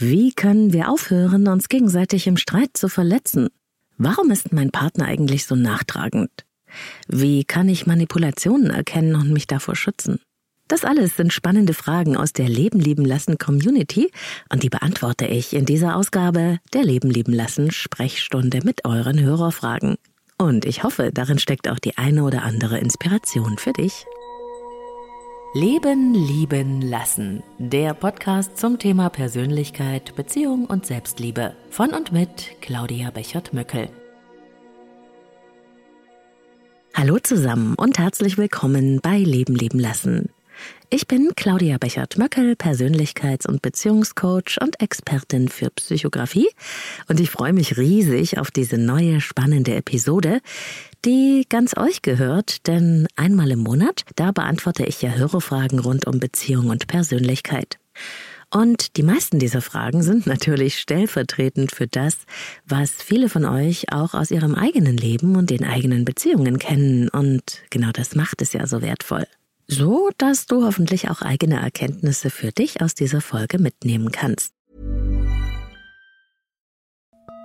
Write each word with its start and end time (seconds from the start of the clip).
Wie 0.00 0.32
können 0.32 0.72
wir 0.72 0.90
aufhören, 0.90 1.48
uns 1.48 1.68
gegenseitig 1.68 2.28
im 2.28 2.36
Streit 2.36 2.76
zu 2.76 2.88
verletzen? 2.88 3.48
Warum 3.96 4.30
ist 4.30 4.52
mein 4.52 4.70
Partner 4.70 5.06
eigentlich 5.06 5.44
so 5.44 5.56
nachtragend? 5.56 6.30
Wie 7.08 7.42
kann 7.42 7.68
ich 7.68 7.84
Manipulationen 7.84 8.70
erkennen 8.70 9.16
und 9.16 9.32
mich 9.32 9.48
davor 9.48 9.74
schützen? 9.74 10.20
Das 10.68 10.84
alles 10.84 11.16
sind 11.16 11.32
spannende 11.32 11.74
Fragen 11.74 12.16
aus 12.16 12.32
der 12.32 12.48
Leben 12.48 12.78
lieben 12.78 13.04
lassen 13.04 13.38
Community 13.38 14.12
und 14.50 14.62
die 14.62 14.70
beantworte 14.70 15.26
ich 15.26 15.52
in 15.52 15.64
dieser 15.64 15.96
Ausgabe 15.96 16.60
der 16.72 16.84
Leben 16.84 17.10
lieben 17.10 17.32
lassen 17.32 17.72
Sprechstunde 17.72 18.60
mit 18.62 18.84
euren 18.84 19.18
Hörerfragen. 19.18 19.96
Und 20.36 20.64
ich 20.64 20.84
hoffe, 20.84 21.10
darin 21.12 21.40
steckt 21.40 21.66
auch 21.66 21.80
die 21.80 21.98
eine 21.98 22.22
oder 22.22 22.44
andere 22.44 22.78
Inspiration 22.78 23.58
für 23.58 23.72
dich. 23.72 24.04
Leben, 25.54 26.12
lieben, 26.12 26.82
lassen. 26.82 27.42
Der 27.56 27.94
Podcast 27.94 28.58
zum 28.58 28.78
Thema 28.78 29.08
Persönlichkeit, 29.08 30.14
Beziehung 30.14 30.66
und 30.66 30.84
Selbstliebe. 30.84 31.56
Von 31.70 31.94
und 31.94 32.12
mit 32.12 32.60
Claudia 32.60 33.10
Bechert-Möckel. 33.10 33.88
Hallo 36.92 37.18
zusammen 37.18 37.76
und 37.76 37.98
herzlich 37.98 38.36
willkommen 38.36 39.00
bei 39.00 39.16
Leben, 39.16 39.54
lieben, 39.54 39.78
lassen. 39.80 40.28
Ich 40.90 41.06
bin 41.06 41.32
Claudia 41.36 41.78
Bechert-Möckel, 41.78 42.52
Persönlichkeits- 42.52 43.46
und 43.46 43.62
Beziehungscoach 43.62 44.58
und 44.60 44.80
Expertin 44.80 45.48
für 45.48 45.70
Psychografie 45.70 46.48
und 47.08 47.20
ich 47.20 47.30
freue 47.30 47.52
mich 47.52 47.76
riesig 47.76 48.38
auf 48.38 48.50
diese 48.50 48.78
neue 48.78 49.20
spannende 49.20 49.74
Episode, 49.74 50.40
die 51.04 51.44
ganz 51.48 51.76
euch 51.76 52.02
gehört, 52.02 52.66
denn 52.66 53.06
einmal 53.16 53.50
im 53.50 53.60
Monat, 53.60 54.02
da 54.16 54.32
beantworte 54.32 54.84
ich 54.84 55.02
ja 55.02 55.10
Hörerfragen 55.10 55.78
rund 55.78 56.06
um 56.06 56.20
Beziehung 56.20 56.70
und 56.70 56.86
Persönlichkeit. 56.86 57.78
Und 58.50 58.96
die 58.96 59.02
meisten 59.02 59.38
dieser 59.38 59.60
Fragen 59.60 60.02
sind 60.02 60.26
natürlich 60.26 60.78
stellvertretend 60.78 61.74
für 61.74 61.86
das, 61.86 62.16
was 62.66 62.90
viele 62.90 63.28
von 63.28 63.44
euch 63.44 63.92
auch 63.92 64.14
aus 64.14 64.30
ihrem 64.30 64.54
eigenen 64.54 64.96
Leben 64.96 65.36
und 65.36 65.50
den 65.50 65.64
eigenen 65.64 66.04
Beziehungen 66.06 66.58
kennen. 66.58 67.08
Und 67.10 67.62
genau 67.70 67.90
das 67.92 68.14
macht 68.14 68.40
es 68.40 68.54
ja 68.54 68.66
so 68.66 68.80
wertvoll. 68.80 69.26
So, 69.66 70.08
dass 70.16 70.46
du 70.46 70.64
hoffentlich 70.64 71.10
auch 71.10 71.20
eigene 71.20 71.60
Erkenntnisse 71.60 72.30
für 72.30 72.52
dich 72.52 72.80
aus 72.80 72.94
dieser 72.94 73.20
Folge 73.20 73.58
mitnehmen 73.58 74.12
kannst. 74.12 74.54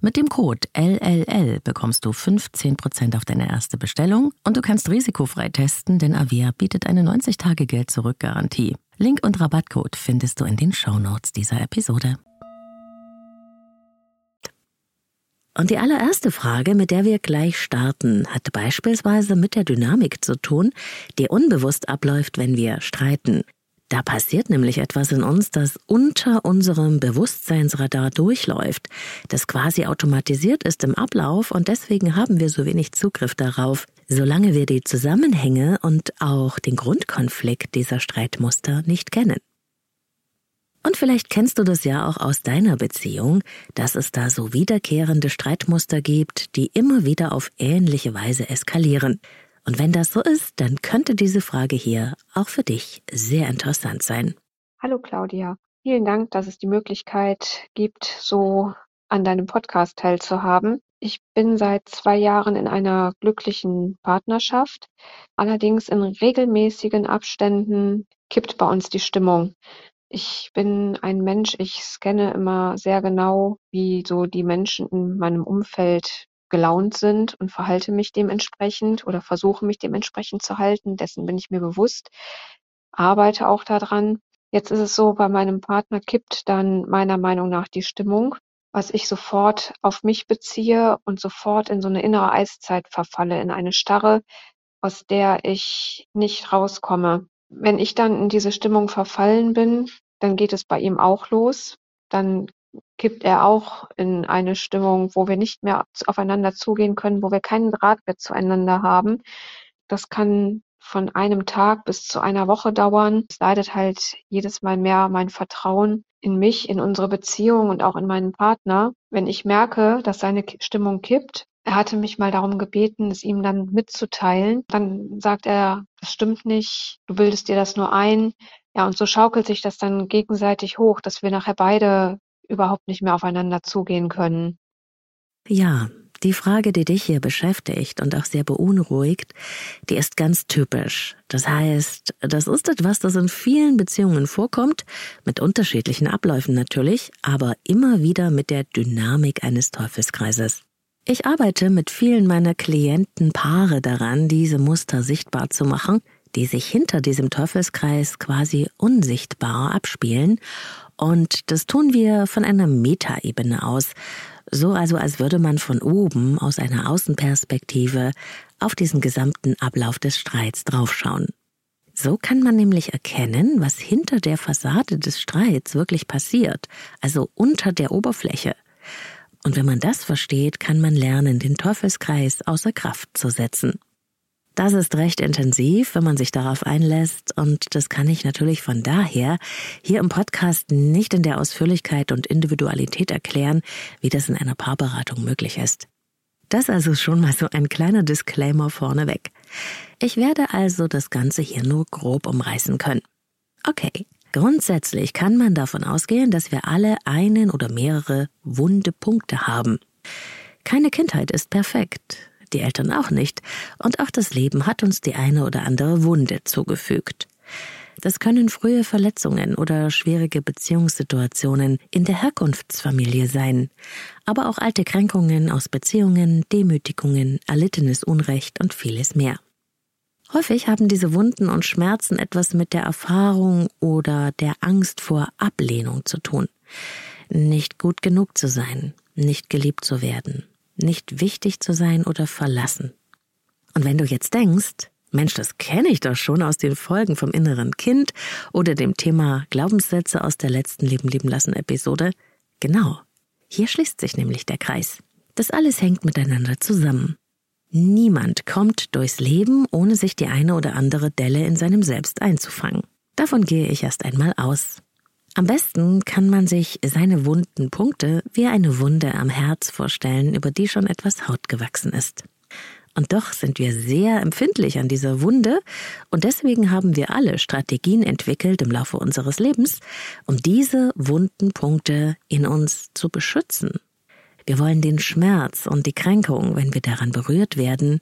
Mit 0.00 0.16
dem 0.16 0.28
Code 0.28 0.68
LLL 0.76 1.58
bekommst 1.64 2.04
du 2.04 2.10
15% 2.10 3.16
auf 3.16 3.24
deine 3.24 3.48
erste 3.50 3.76
Bestellung 3.76 4.32
und 4.44 4.56
du 4.56 4.60
kannst 4.60 4.88
risikofrei 4.88 5.48
testen, 5.48 5.98
denn 5.98 6.14
Avea 6.14 6.52
bietet 6.56 6.86
eine 6.86 7.02
90-Tage-Geld-Zurück-Garantie. 7.02 8.76
Link 8.98 9.26
und 9.26 9.40
Rabattcode 9.40 9.96
findest 9.96 10.40
du 10.40 10.44
in 10.44 10.56
den 10.56 10.72
Shownotes 10.72 11.32
dieser 11.32 11.60
Episode. 11.60 12.16
Und 15.56 15.70
die 15.70 15.78
allererste 15.78 16.30
Frage, 16.30 16.76
mit 16.76 16.92
der 16.92 17.04
wir 17.04 17.18
gleich 17.18 17.58
starten, 17.58 18.28
hat 18.28 18.52
beispielsweise 18.52 19.34
mit 19.34 19.56
der 19.56 19.64
Dynamik 19.64 20.24
zu 20.24 20.40
tun, 20.40 20.70
die 21.18 21.28
unbewusst 21.28 21.88
abläuft, 21.88 22.38
wenn 22.38 22.56
wir 22.56 22.80
streiten. 22.80 23.42
Da 23.88 24.02
passiert 24.02 24.50
nämlich 24.50 24.78
etwas 24.78 25.12
in 25.12 25.22
uns, 25.22 25.50
das 25.50 25.78
unter 25.86 26.44
unserem 26.44 27.00
Bewusstseinsradar 27.00 28.10
durchläuft, 28.10 28.88
das 29.28 29.46
quasi 29.46 29.86
automatisiert 29.86 30.62
ist 30.64 30.84
im 30.84 30.94
Ablauf 30.94 31.50
und 31.50 31.68
deswegen 31.68 32.14
haben 32.14 32.38
wir 32.38 32.50
so 32.50 32.66
wenig 32.66 32.92
Zugriff 32.92 33.34
darauf, 33.34 33.86
solange 34.06 34.52
wir 34.52 34.66
die 34.66 34.82
Zusammenhänge 34.82 35.78
und 35.80 36.12
auch 36.20 36.58
den 36.58 36.76
Grundkonflikt 36.76 37.74
dieser 37.74 37.98
Streitmuster 37.98 38.82
nicht 38.82 39.10
kennen. 39.10 39.38
Und 40.86 40.96
vielleicht 40.96 41.28
kennst 41.28 41.58
du 41.58 41.64
das 41.64 41.84
ja 41.84 42.06
auch 42.06 42.18
aus 42.18 42.42
deiner 42.42 42.76
Beziehung, 42.76 43.42
dass 43.74 43.94
es 43.94 44.12
da 44.12 44.30
so 44.30 44.52
wiederkehrende 44.52 45.28
Streitmuster 45.28 46.00
gibt, 46.00 46.56
die 46.56 46.70
immer 46.72 47.04
wieder 47.04 47.32
auf 47.32 47.50
ähnliche 47.58 48.14
Weise 48.14 48.48
eskalieren. 48.48 49.20
Und 49.68 49.78
wenn 49.78 49.92
das 49.92 50.14
so 50.14 50.22
ist, 50.22 50.60
dann 50.60 50.76
könnte 50.80 51.14
diese 51.14 51.42
Frage 51.42 51.76
hier 51.76 52.14
auch 52.32 52.48
für 52.48 52.62
dich 52.62 53.02
sehr 53.10 53.50
interessant 53.50 54.02
sein. 54.02 54.34
Hallo 54.80 54.98
Claudia, 54.98 55.58
vielen 55.82 56.06
Dank, 56.06 56.30
dass 56.30 56.46
es 56.46 56.56
die 56.56 56.66
Möglichkeit 56.66 57.68
gibt, 57.74 58.06
so 58.06 58.72
an 59.10 59.24
deinem 59.24 59.44
Podcast 59.44 59.98
teilzuhaben. 59.98 60.80
Ich 61.00 61.18
bin 61.34 61.58
seit 61.58 61.86
zwei 61.86 62.16
Jahren 62.16 62.56
in 62.56 62.66
einer 62.66 63.12
glücklichen 63.20 63.98
Partnerschaft. 64.02 64.88
Allerdings 65.36 65.90
in 65.90 66.00
regelmäßigen 66.02 67.04
Abständen 67.04 68.06
kippt 68.30 68.56
bei 68.56 68.66
uns 68.66 68.88
die 68.88 69.00
Stimmung. 69.00 69.52
Ich 70.08 70.50
bin 70.54 70.96
ein 71.02 71.18
Mensch, 71.18 71.56
ich 71.58 71.84
scanne 71.84 72.32
immer 72.32 72.78
sehr 72.78 73.02
genau, 73.02 73.58
wie 73.70 74.02
so 74.06 74.24
die 74.24 74.44
Menschen 74.44 74.88
in 74.88 75.18
meinem 75.18 75.44
Umfeld 75.44 76.24
gelaunt 76.50 76.96
sind 76.96 77.34
und 77.40 77.50
verhalte 77.50 77.92
mich 77.92 78.12
dementsprechend 78.12 79.06
oder 79.06 79.20
versuche 79.20 79.64
mich 79.64 79.78
dementsprechend 79.78 80.42
zu 80.42 80.58
halten. 80.58 80.96
Dessen 80.96 81.26
bin 81.26 81.38
ich 81.38 81.50
mir 81.50 81.60
bewusst, 81.60 82.10
arbeite 82.92 83.48
auch 83.48 83.64
daran. 83.64 84.20
Jetzt 84.50 84.70
ist 84.70 84.80
es 84.80 84.94
so, 84.94 85.12
bei 85.14 85.28
meinem 85.28 85.60
Partner 85.60 86.00
kippt 86.00 86.48
dann 86.48 86.82
meiner 86.88 87.18
Meinung 87.18 87.48
nach 87.48 87.68
die 87.68 87.82
Stimmung, 87.82 88.34
was 88.72 88.90
ich 88.90 89.08
sofort 89.08 89.72
auf 89.82 90.02
mich 90.02 90.26
beziehe 90.26 90.98
und 91.04 91.20
sofort 91.20 91.68
in 91.68 91.82
so 91.82 91.88
eine 91.88 92.02
innere 92.02 92.32
Eiszeit 92.32 92.86
verfalle, 92.90 93.40
in 93.40 93.50
eine 93.50 93.72
Starre, 93.72 94.22
aus 94.80 95.04
der 95.06 95.40
ich 95.44 96.08
nicht 96.14 96.52
rauskomme. 96.52 97.28
Wenn 97.50 97.78
ich 97.78 97.94
dann 97.94 98.22
in 98.22 98.28
diese 98.28 98.52
Stimmung 98.52 98.88
verfallen 98.88 99.52
bin, 99.52 99.90
dann 100.20 100.36
geht 100.36 100.52
es 100.52 100.64
bei 100.64 100.80
ihm 100.80 100.98
auch 100.98 101.30
los. 101.30 101.76
Dann 102.08 102.46
kippt 102.96 103.24
er 103.24 103.44
auch 103.44 103.88
in 103.96 104.24
eine 104.24 104.56
Stimmung, 104.56 105.10
wo 105.14 105.28
wir 105.28 105.36
nicht 105.36 105.62
mehr 105.62 105.84
aufeinander 106.06 106.52
zugehen 106.52 106.94
können, 106.94 107.22
wo 107.22 107.30
wir 107.30 107.40
keinen 107.40 107.72
Draht 107.72 108.00
mehr 108.06 108.16
zueinander 108.16 108.82
haben. 108.82 109.22
Das 109.88 110.08
kann 110.08 110.62
von 110.78 111.10
einem 111.10 111.44
Tag 111.44 111.84
bis 111.84 112.04
zu 112.04 112.20
einer 112.20 112.48
Woche 112.48 112.72
dauern. 112.72 113.24
Es 113.28 113.38
leidet 113.40 113.74
halt 113.74 114.16
jedes 114.28 114.62
Mal 114.62 114.76
mehr 114.76 115.08
mein 115.08 115.28
Vertrauen 115.28 116.04
in 116.20 116.36
mich, 116.38 116.68
in 116.68 116.80
unsere 116.80 117.08
Beziehung 117.08 117.68
und 117.68 117.82
auch 117.82 117.96
in 117.96 118.06
meinen 118.06 118.32
Partner. 118.32 118.92
Wenn 119.10 119.26
ich 119.26 119.44
merke, 119.44 120.00
dass 120.02 120.18
seine 120.18 120.44
Stimmung 120.60 121.00
kippt, 121.00 121.44
er 121.64 121.74
hatte 121.74 121.96
mich 121.96 122.16
mal 122.16 122.30
darum 122.30 122.56
gebeten, 122.56 123.10
es 123.10 123.22
ihm 123.22 123.42
dann 123.42 123.66
mitzuteilen. 123.66 124.64
Dann 124.68 125.20
sagt 125.20 125.44
er, 125.44 125.84
das 126.00 126.10
stimmt 126.10 126.46
nicht, 126.46 126.98
du 127.06 127.14
bildest 127.14 127.48
dir 127.48 127.56
das 127.56 127.76
nur 127.76 127.92
ein. 127.92 128.32
Ja, 128.74 128.86
und 128.86 128.96
so 128.96 129.04
schaukelt 129.04 129.46
sich 129.46 129.60
das 129.60 129.76
dann 129.76 130.08
gegenseitig 130.08 130.78
hoch, 130.78 131.00
dass 131.00 131.22
wir 131.22 131.30
nachher 131.30 131.54
beide 131.54 132.18
überhaupt 132.48 132.88
nicht 132.88 133.02
mehr 133.02 133.14
aufeinander 133.14 133.62
zugehen 133.62 134.08
können. 134.08 134.58
Ja, 135.48 135.88
Die 136.24 136.32
Frage, 136.32 136.72
die 136.72 136.84
dich 136.84 137.04
hier 137.04 137.20
beschäftigt 137.20 138.00
und 138.00 138.14
auch 138.16 138.24
sehr 138.24 138.42
beunruhigt, 138.42 139.34
die 139.88 139.96
ist 139.96 140.16
ganz 140.16 140.48
typisch. 140.48 141.16
Das 141.28 141.46
heißt, 141.46 142.14
das 142.20 142.48
ist 142.48 142.68
etwas, 142.68 142.98
das 142.98 143.14
in 143.14 143.28
vielen 143.28 143.76
Beziehungen 143.76 144.26
vorkommt, 144.26 144.84
mit 145.24 145.38
unterschiedlichen 145.38 146.08
Abläufen 146.08 146.54
natürlich, 146.54 147.12
aber 147.22 147.54
immer 147.62 148.02
wieder 148.02 148.30
mit 148.30 148.50
der 148.50 148.64
Dynamik 148.64 149.44
eines 149.44 149.70
Teufelskreises. 149.70 150.62
Ich 151.04 151.24
arbeite 151.24 151.70
mit 151.70 151.88
vielen 151.88 152.26
meiner 152.26 152.54
Klienten 152.54 153.32
Paare 153.32 153.80
daran, 153.80 154.26
diese 154.28 154.58
Muster 154.58 155.04
sichtbar 155.04 155.50
zu 155.50 155.64
machen, 155.64 156.00
die 156.34 156.46
sich 156.46 156.66
hinter 156.66 157.00
diesem 157.00 157.30
Teufelskreis 157.30 158.18
quasi 158.18 158.68
unsichtbar 158.76 159.72
abspielen. 159.72 160.40
Und 160.98 161.50
das 161.50 161.66
tun 161.66 161.94
wir 161.94 162.26
von 162.26 162.44
einer 162.44 162.66
Metaebene 162.66 163.62
aus, 163.62 163.92
so 164.50 164.72
also, 164.72 164.96
als 164.96 165.18
würde 165.18 165.38
man 165.38 165.58
von 165.58 165.80
oben 165.80 166.38
aus 166.38 166.58
einer 166.58 166.90
Außenperspektive 166.90 168.12
auf 168.58 168.74
diesen 168.74 169.00
gesamten 169.00 169.54
Ablauf 169.60 169.98
des 169.98 170.18
Streits 170.18 170.64
draufschauen. 170.64 171.26
So 171.94 172.16
kann 172.16 172.40
man 172.40 172.56
nämlich 172.56 172.92
erkennen, 172.92 173.56
was 173.60 173.78
hinter 173.78 174.20
der 174.20 174.38
Fassade 174.38 174.98
des 174.98 175.20
Streits 175.20 175.74
wirklich 175.74 176.08
passiert, 176.08 176.66
also 177.00 177.28
unter 177.34 177.72
der 177.72 177.90
Oberfläche. 177.90 178.54
Und 179.44 179.56
wenn 179.56 179.66
man 179.66 179.80
das 179.80 180.04
versteht, 180.04 180.60
kann 180.60 180.80
man 180.80 180.94
lernen, 180.94 181.38
den 181.38 181.56
Teufelskreis 181.56 182.46
außer 182.46 182.72
Kraft 182.72 183.10
zu 183.14 183.30
setzen. 183.30 183.78
Das 184.58 184.72
ist 184.72 184.96
recht 184.96 185.20
intensiv, 185.20 185.94
wenn 185.94 186.02
man 186.02 186.16
sich 186.16 186.32
darauf 186.32 186.64
einlässt 186.64 187.32
und 187.38 187.76
das 187.76 187.88
kann 187.88 188.08
ich 188.08 188.24
natürlich 188.24 188.60
von 188.60 188.82
daher 188.82 189.38
hier 189.84 190.00
im 190.00 190.08
Podcast 190.08 190.72
nicht 190.72 191.14
in 191.14 191.22
der 191.22 191.38
Ausführlichkeit 191.38 192.10
und 192.10 192.26
Individualität 192.26 193.12
erklären, 193.12 193.62
wie 194.00 194.08
das 194.08 194.28
in 194.28 194.36
einer 194.36 194.56
Paarberatung 194.56 195.22
möglich 195.22 195.58
ist. 195.58 195.86
Das 196.48 196.70
also 196.70 196.96
schon 196.96 197.20
mal 197.20 197.32
so 197.32 197.46
ein 197.52 197.68
kleiner 197.68 198.02
Disclaimer 198.02 198.68
vorneweg. 198.68 199.30
Ich 200.02 200.16
werde 200.16 200.52
also 200.52 200.88
das 200.88 201.10
Ganze 201.10 201.40
hier 201.40 201.62
nur 201.62 201.84
grob 201.92 202.26
umreißen 202.26 202.78
können. 202.78 203.02
Okay, 203.62 204.06
grundsätzlich 204.32 205.12
kann 205.12 205.36
man 205.36 205.54
davon 205.54 205.84
ausgehen, 205.84 206.32
dass 206.32 206.50
wir 206.50 206.66
alle 206.66 206.96
einen 207.04 207.52
oder 207.52 207.70
mehrere 207.70 208.26
wunde 208.42 208.90
Punkte 208.90 209.46
haben. 209.46 209.78
Keine 210.64 210.90
Kindheit 210.90 211.30
ist 211.30 211.48
perfekt 211.48 212.28
die 212.50 212.60
Eltern 212.60 212.92
auch 212.92 213.10
nicht, 213.10 213.42
und 213.82 214.00
auch 214.00 214.10
das 214.10 214.34
Leben 214.34 214.66
hat 214.66 214.82
uns 214.82 215.00
die 215.00 215.14
eine 215.14 215.44
oder 215.44 215.62
andere 215.62 216.04
Wunde 216.04 216.40
zugefügt. 216.44 217.28
Das 218.00 218.20
können 218.20 218.48
frühe 218.48 218.84
Verletzungen 218.84 219.56
oder 219.56 219.90
schwierige 219.90 220.40
Beziehungssituationen 220.40 221.78
in 221.90 222.04
der 222.04 222.22
Herkunftsfamilie 222.22 223.26
sein, 223.26 223.70
aber 224.24 224.48
auch 224.48 224.58
alte 224.58 224.84
Kränkungen 224.84 225.50
aus 225.50 225.68
Beziehungen, 225.68 226.44
Demütigungen, 226.52 227.40
erlittenes 227.48 228.04
Unrecht 228.04 228.60
und 228.60 228.72
vieles 228.72 229.16
mehr. 229.16 229.40
Häufig 230.32 230.68
haben 230.68 230.88
diese 230.88 231.14
Wunden 231.14 231.48
und 231.48 231.64
Schmerzen 231.64 232.18
etwas 232.18 232.54
mit 232.54 232.72
der 232.72 232.82
Erfahrung 232.82 233.68
oder 233.80 234.30
der 234.32 234.54
Angst 234.60 235.00
vor 235.00 235.28
Ablehnung 235.38 236.04
zu 236.04 236.18
tun. 236.18 236.48
Nicht 237.30 237.78
gut 237.78 238.02
genug 238.02 238.36
zu 238.38 238.46
sein, 238.46 238.94
nicht 239.14 239.50
geliebt 239.50 239.84
zu 239.84 240.02
werden, 240.02 240.44
nicht 240.78 241.20
wichtig 241.20 241.60
zu 241.60 241.72
sein 241.72 242.04
oder 242.04 242.26
verlassen. 242.26 242.94
Und 243.74 243.84
wenn 243.84 243.98
du 243.98 244.04
jetzt 244.04 244.34
denkst, 244.34 244.90
Mensch, 245.10 245.34
das 245.34 245.56
kenne 245.56 245.88
ich 245.88 246.00
doch 246.00 246.16
schon 246.16 246.42
aus 246.42 246.58
den 246.58 246.76
Folgen 246.76 247.16
vom 247.16 247.30
inneren 247.30 247.76
Kind 247.76 248.12
oder 248.52 248.74
dem 248.74 248.94
Thema 248.94 249.46
Glaubenssätze 249.50 250.22
aus 250.22 250.36
der 250.36 250.50
letzten 250.50 250.86
Leben 250.86 251.08
lieben 251.08 251.28
lassen 251.28 251.54
Episode, 251.54 252.10
genau, 252.60 253.00
hier 253.48 253.66
schließt 253.66 254.00
sich 254.00 254.16
nämlich 254.16 254.44
der 254.44 254.58
Kreis. 254.58 254.98
Das 255.34 255.50
alles 255.50 255.80
hängt 255.80 256.04
miteinander 256.04 256.54
zusammen. 256.60 257.16
Niemand 257.70 258.46
kommt 258.46 258.94
durchs 258.94 259.20
Leben, 259.20 259.66
ohne 259.70 259.96
sich 259.96 260.16
die 260.16 260.26
eine 260.26 260.54
oder 260.54 260.74
andere 260.74 261.10
Delle 261.10 261.46
in 261.46 261.56
seinem 261.56 261.82
Selbst 261.82 262.22
einzufangen. 262.22 262.82
Davon 263.16 263.44
gehe 263.44 263.68
ich 263.68 263.82
erst 263.82 264.04
einmal 264.04 264.32
aus. 264.36 264.78
Am 265.38 265.46
besten 265.46 266.04
kann 266.04 266.28
man 266.28 266.48
sich 266.48 266.80
seine 266.84 267.24
wunden 267.24 267.70
Punkte 267.70 268.24
wie 268.32 268.46
eine 268.46 268.80
Wunde 268.80 269.14
am 269.14 269.28
Herz 269.28 269.70
vorstellen, 269.70 270.34
über 270.34 270.50
die 270.50 270.66
schon 270.66 270.88
etwas 270.88 271.28
Haut 271.28 271.48
gewachsen 271.48 271.92
ist. 271.92 272.24
Und 272.96 273.12
doch 273.12 273.32
sind 273.32 273.60
wir 273.60 273.72
sehr 273.72 274.20
empfindlich 274.20 274.80
an 274.80 274.88
dieser 274.88 275.20
Wunde 275.22 275.60
und 276.10 276.24
deswegen 276.24 276.72
haben 276.72 276.96
wir 276.96 277.10
alle 277.10 277.38
Strategien 277.38 278.02
entwickelt 278.02 278.62
im 278.62 278.72
Laufe 278.72 278.96
unseres 278.96 279.38
Lebens, 279.38 279.78
um 280.26 280.38
diese 280.38 280.90
wunden 280.96 281.52
Punkte 281.52 282.16
in 282.26 282.44
uns 282.44 282.88
zu 282.94 283.08
beschützen. 283.08 283.78
Wir 284.44 284.58
wollen 284.58 284.80
den 284.80 284.98
Schmerz 284.98 285.68
und 285.68 285.86
die 285.86 285.92
Kränkung, 285.92 286.56
wenn 286.56 286.74
wir 286.74 286.80
daran 286.80 287.12
berührt 287.12 287.56
werden, 287.56 288.00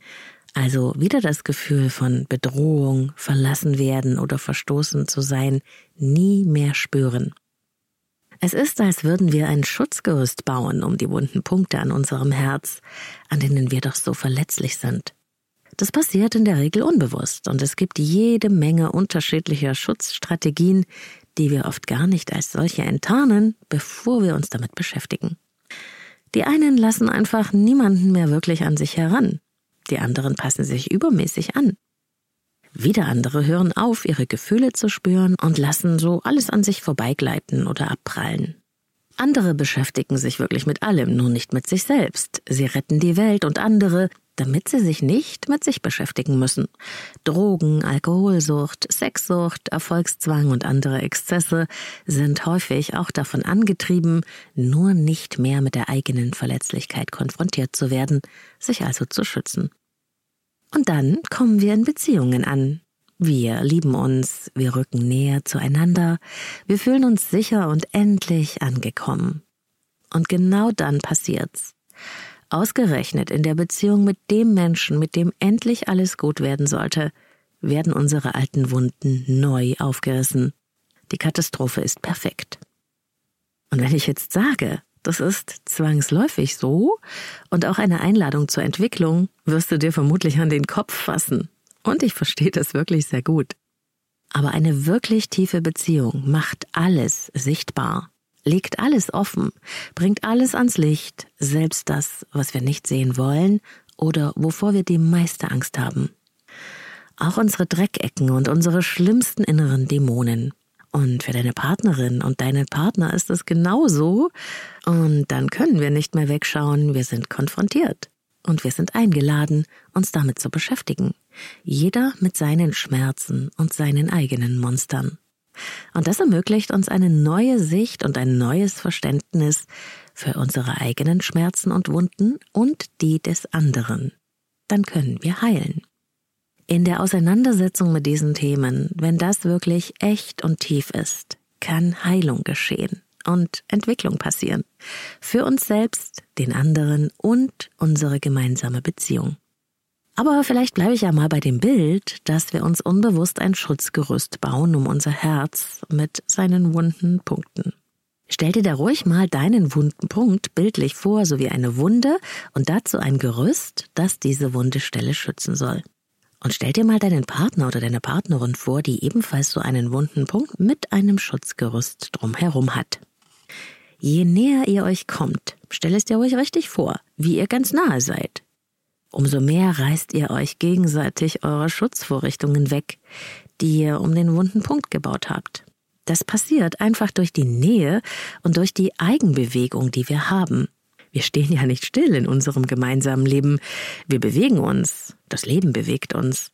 also 0.56 0.94
wieder 0.97 1.20
das 1.20 1.44
Gefühl 1.44 1.91
von 1.91 2.25
Bedrohung, 2.31 3.12
verlassen 3.14 3.79
werden 3.79 4.19
oder 4.19 4.38
verstoßen 4.38 5.06
zu 5.06 5.20
sein, 5.20 5.61
nie 5.97 6.47
mehr 6.47 6.75
spüren. 6.75 7.35
Es 8.41 8.55
ist, 8.55 8.81
als 8.81 9.05
würden 9.05 9.32
wir 9.32 9.49
ein 9.49 9.64
Schutzgerüst 9.64 10.47
bauen 10.47 10.82
um 10.82 10.97
die 10.97 11.11
wunden 11.11 11.43
Punkte 11.43 11.79
an 11.79 11.93
unserem 11.93 12.32
Herz, 12.32 12.81
an 13.29 13.41
denen 13.41 13.70
wir 13.70 13.82
doch 13.82 13.94
so 13.94 14.14
verletzlich 14.14 14.79
sind. 14.79 15.14
Das 15.76 15.93
passiert 15.93 16.35
in 16.35 16.47
der 16.47 16.56
Regel 16.56 16.82
unbewusst 16.82 17.49
und 17.49 17.61
es 17.61 17.76
gibt 17.76 17.99
jede 17.99 18.49
Menge 18.49 18.93
unterschiedlicher 18.93 19.75
Schutzstrategien, 19.75 20.87
die 21.37 21.50
wir 21.50 21.67
oft 21.67 21.87
gar 21.87 22.06
nicht 22.06 22.32
als 22.32 22.52
solche 22.52 22.81
enttarnen, 22.81 23.56
bevor 23.69 24.23
wir 24.23 24.35
uns 24.35 24.49
damit 24.49 24.75
beschäftigen. 24.75 25.37
Die 26.35 26.44
einen 26.44 26.79
lassen 26.79 27.11
einfach 27.11 27.52
niemanden 27.52 28.11
mehr 28.11 28.31
wirklich 28.31 28.62
an 28.62 28.79
sich 28.79 28.97
heran 28.97 29.41
die 29.87 29.99
anderen 29.99 30.35
passen 30.35 30.65
sich 30.65 30.91
übermäßig 30.91 31.56
an. 31.56 31.77
Wieder 32.73 33.06
andere 33.06 33.47
hören 33.47 33.73
auf, 33.73 34.05
ihre 34.05 34.27
Gefühle 34.27 34.73
zu 34.73 34.88
spüren 34.88 35.35
und 35.43 35.56
lassen 35.56 35.99
so 35.99 36.21
alles 36.25 36.50
an 36.50 36.62
sich 36.62 36.83
vorbeigleiten 36.83 37.67
oder 37.67 37.91
abprallen. 37.91 38.62
Andere 39.17 39.55
beschäftigen 39.55 40.19
sich 40.19 40.38
wirklich 40.38 40.67
mit 40.67 40.83
allem, 40.83 41.17
nur 41.17 41.31
nicht 41.31 41.55
mit 41.55 41.67
sich 41.67 41.85
selbst. 41.85 42.43
Sie 42.49 42.67
retten 42.67 43.00
die 43.00 43.17
Welt 43.17 43.47
und 43.47 43.59
andere, 43.59 44.11
damit 44.37 44.69
sie 44.69 44.81
sich 44.81 45.03
nicht 45.03 45.49
mit 45.49 45.65
sich 45.65 45.83
beschäftigen 45.83 46.38
müssen. 46.38 46.67
Drogen, 47.25 47.85
Alkoholsucht, 47.85 48.87
Sexsucht, 48.93 49.69
Erfolgszwang 49.69 50.50
und 50.50 50.65
andere 50.65 51.03
Exzesse 51.03 51.67
sind 52.06 52.47
häufig 52.47 52.94
auch 52.94 53.11
davon 53.11 53.43
angetrieben, 53.43 54.23
nur 54.55 54.94
nicht 54.94 55.38
mehr 55.38 55.61
mit 55.61 55.75
der 55.75 55.88
eigenen 55.88 56.35
Verletzlichkeit 56.35 57.11
konfrontiert 57.11 57.75
zu 57.75 57.91
werden, 57.91 58.21
sich 58.59 58.83
also 58.83 59.05
zu 59.06 59.25
schützen. 59.25 59.71
Und 60.75 60.88
dann 60.88 61.19
kommen 61.31 61.61
wir 61.61 61.75
in 61.75 61.85
Beziehungen 61.85 62.44
an. 62.44 62.81
Wir 63.19 63.62
lieben 63.62 63.94
uns, 63.94 64.50
wir 64.55 64.77
rücken 64.77 65.09
näher 65.09 65.43
zueinander, 65.44 66.19
wir 66.67 66.79
fühlen 66.79 67.05
uns 67.05 67.31
sicher 67.31 67.69
und 67.69 67.94
endlich 67.94 68.61
angekommen. 68.61 69.43
Und 70.12 70.29
genau 70.29 70.71
dann 70.71 70.99
passiert's. 70.99 71.73
Ausgerechnet 72.49 73.31
in 73.31 73.43
der 73.43 73.55
Beziehung 73.55 74.05
mit 74.05 74.19
dem 74.31 74.55
Menschen, 74.55 74.99
mit 74.99 75.17
dem 75.17 75.33
endlich 75.41 75.88
alles 75.88 76.17
gut 76.17 76.41
werden 76.41 76.67
sollte, 76.67 77.12
werden 77.61 77.93
unsere 77.93 78.35
alten 78.35 78.71
Wunden 78.71 79.25
neu 79.26 79.75
aufgerissen. 79.79 80.53
Die 81.12 81.19
Katastrophe 81.19 81.81
ist 81.81 82.03
perfekt. 82.03 82.59
Und 83.71 83.81
wenn 83.81 83.95
ich 83.95 84.07
jetzt 84.07 84.33
sage, 84.33 84.83
das 85.03 85.21
ist 85.21 85.62
zwangsläufig 85.67 86.57
so 86.57 86.99
und 87.50 87.67
auch 87.67 87.79
eine 87.79 88.00
Einladung 88.00 88.49
zur 88.49 88.62
Entwicklung 88.62 89.29
wirst 89.45 89.71
du 89.71 89.79
dir 89.79 89.93
vermutlich 89.93 90.38
an 90.38 90.50
den 90.50 90.67
Kopf 90.67 90.95
fassen. 90.95 91.49
Und 91.83 92.03
ich 92.03 92.12
verstehe 92.12 92.50
das 92.50 92.75
wirklich 92.75 93.07
sehr 93.07 93.23
gut. 93.23 93.53
Aber 94.33 94.50
eine 94.50 94.87
wirklich 94.87 95.31
tiefe 95.31 95.62
Beziehung 95.62 96.25
macht 96.26 96.67
alles 96.73 97.31
sichtbar, 97.35 98.11
legt 98.47 98.79
alles 98.79 99.12
offen, 99.12 99.50
bringt 99.95 100.25
alles 100.25 100.55
ans 100.55 100.79
Licht, 100.79 101.26
selbst 101.38 101.91
das, 101.91 102.25
was 102.33 102.55
wir 102.55 102.62
nicht 102.62 102.87
sehen 102.87 103.17
wollen 103.17 103.61
oder 103.99 104.33
wovor 104.37 104.73
wir 104.73 104.85
die 104.85 104.99
meiste 104.99 105.50
Angst 105.50 105.79
haben. 105.79 106.11
Auch 107.19 107.37
unsere 107.38 107.67
Dreckecken 107.67 108.31
und 108.31 108.49
unsere 108.49 108.83
schlimmsten 108.83 109.43
inneren 109.43 109.88
Dämonen. 109.88 110.53
Und 110.93 111.25
für 111.25 111.33
deine 111.33 111.53
Partnerin 111.53 112.23
und 112.23 112.41
deinen 112.41 112.67
Partner 112.67 113.12
ist 113.12 113.31
es 113.31 113.45
genauso. 113.45 114.31
Und 114.85 115.26
dann 115.29 115.50
können 115.50 115.81
wir 115.81 115.91
nicht 115.91 116.15
mehr 116.15 116.29
wegschauen, 116.29 116.95
wir 116.95 117.05
sind 117.05 117.29
konfrontiert. 117.29 118.11
Und 118.47 118.65
wir 118.65 118.71
sind 118.71 118.95
eingeladen, 118.95 119.67
uns 119.93 120.12
damit 120.12 120.38
zu 120.38 120.50
beschäftigen. 120.50 121.15
Jeder 121.65 122.12
mit 122.21 122.37
seinen 122.37 122.73
Schmerzen 122.73 123.50
und 123.57 123.73
seinen 123.73 124.11
eigenen 124.11 124.59
Monstern. 124.59 125.19
Und 125.95 126.07
das 126.07 126.21
ermöglicht 126.21 126.71
uns 126.71 126.89
eine 126.89 127.11
neue 127.11 127.59
Sicht 127.59 128.05
und 128.05 128.19
ein 128.19 128.39
neues 128.39 128.81
Verständnis 128.81 129.67
für 130.15 130.35
unsere 130.35 130.81
eigenen 130.81 131.21
Schmerzen 131.21 131.73
und 131.73 131.89
Wunden 131.89 132.39
und 132.53 132.87
die 133.01 133.21
des 133.21 133.53
anderen. 133.53 134.13
Dann 134.69 134.85
können 134.85 135.19
wir 135.23 135.43
heilen. 135.43 135.83
In 136.67 136.85
der 136.85 137.01
Auseinandersetzung 137.01 137.93
mit 137.93 138.07
diesen 138.07 138.35
Themen, 138.35 138.91
wenn 138.95 139.19
das 139.19 139.45
wirklich 139.45 139.95
echt 140.01 140.43
und 140.43 140.59
tief 140.59 140.91
ist, 140.91 141.39
kann 141.61 142.05
Heilung 142.05 142.43
geschehen. 142.43 143.03
und 143.27 143.65
Entwicklung 143.69 144.19
passieren. 144.19 144.65
Für 145.21 145.45
uns 145.45 145.67
selbst, 145.67 146.23
den 146.39 146.53
anderen 146.53 147.11
und 147.17 147.71
unsere 147.77 148.21
gemeinsame 148.21 148.83
Beziehung. 148.83 149.37
Aber 150.18 150.42
vielleicht 150.44 150.75
bleibe 150.75 150.94
ich 150.94 151.02
ja 151.02 151.12
mal 151.12 151.28
bei 151.28 151.40
dem 151.40 151.61
Bild, 151.61 152.16
dass 152.25 152.54
wir 152.54 152.64
uns 152.64 152.80
unbewusst 152.80 153.38
ein 153.38 153.54
Schutzgerüst 153.54 154.40
bauen 154.40 154.75
um 154.75 154.87
unser 154.87 155.11
Herz 155.11 155.82
mit 155.90 156.23
seinen 156.26 156.73
wunden 156.73 157.20
Punkten. 157.23 157.75
Stell 158.26 158.50
dir 158.50 158.62
da 158.62 158.75
ruhig 158.75 159.04
mal 159.04 159.28
deinen 159.28 159.75
wunden 159.75 160.08
Punkt 160.08 160.54
bildlich 160.54 160.94
vor, 160.94 161.26
so 161.26 161.38
wie 161.38 161.50
eine 161.50 161.76
Wunde 161.76 162.16
und 162.54 162.70
dazu 162.70 162.99
ein 162.99 163.18
Gerüst, 163.18 163.90
das 163.94 164.18
diese 164.18 164.54
wunde 164.54 164.80
Stelle 164.80 165.12
schützen 165.12 165.54
soll. 165.54 165.82
Und 166.42 166.54
stell 166.54 166.73
dir 166.73 166.85
mal 166.85 166.99
deinen 166.99 167.25
Partner 167.25 167.66
oder 167.66 167.80
deine 167.80 168.00
Partnerin 168.00 168.54
vor, 168.54 168.82
die 168.82 169.04
ebenfalls 169.04 169.50
so 169.50 169.61
einen 169.61 169.92
wunden 169.92 170.26
Punkt 170.26 170.58
mit 170.58 170.92
einem 170.92 171.18
Schutzgerüst 171.18 172.08
drumherum 172.12 172.75
hat. 172.75 173.00
Je 173.99 174.25
näher 174.25 174.66
ihr 174.66 174.85
euch 174.85 175.06
kommt, 175.06 175.56
stell 175.70 175.94
es 175.94 176.06
dir 176.06 176.16
ruhig 176.16 176.35
richtig 176.37 176.70
vor, 176.70 177.00
wie 177.16 177.37
ihr 177.37 177.46
ganz 177.46 177.73
nahe 177.73 178.00
seid 178.00 178.46
umso 179.16 179.40
mehr 179.40 179.78
reißt 179.78 180.12
ihr 180.12 180.30
euch 180.30 180.58
gegenseitig 180.58 181.42
eure 181.42 181.70
Schutzvorrichtungen 181.70 182.70
weg, 182.70 182.99
die 183.62 183.78
ihr 183.78 184.02
um 184.02 184.14
den 184.14 184.35
wunden 184.35 184.62
Punkt 184.62 184.90
gebaut 184.90 185.30
habt. 185.30 185.64
Das 186.04 186.23
passiert 186.23 186.82
einfach 186.82 187.11
durch 187.11 187.32
die 187.32 187.44
Nähe 187.44 188.02
und 188.42 188.58
durch 188.58 188.75
die 188.75 188.92
Eigenbewegung, 188.99 189.90
die 189.90 190.06
wir 190.11 190.28
haben. 190.30 190.68
Wir 191.12 191.23
stehen 191.23 191.50
ja 191.50 191.64
nicht 191.64 191.87
still 191.87 192.14
in 192.14 192.28
unserem 192.28 192.66
gemeinsamen 192.66 193.25
Leben, 193.25 193.58
wir 194.06 194.20
bewegen 194.20 194.58
uns, 194.58 195.16
das 195.30 195.46
Leben 195.46 195.73
bewegt 195.73 196.14
uns. 196.14 196.50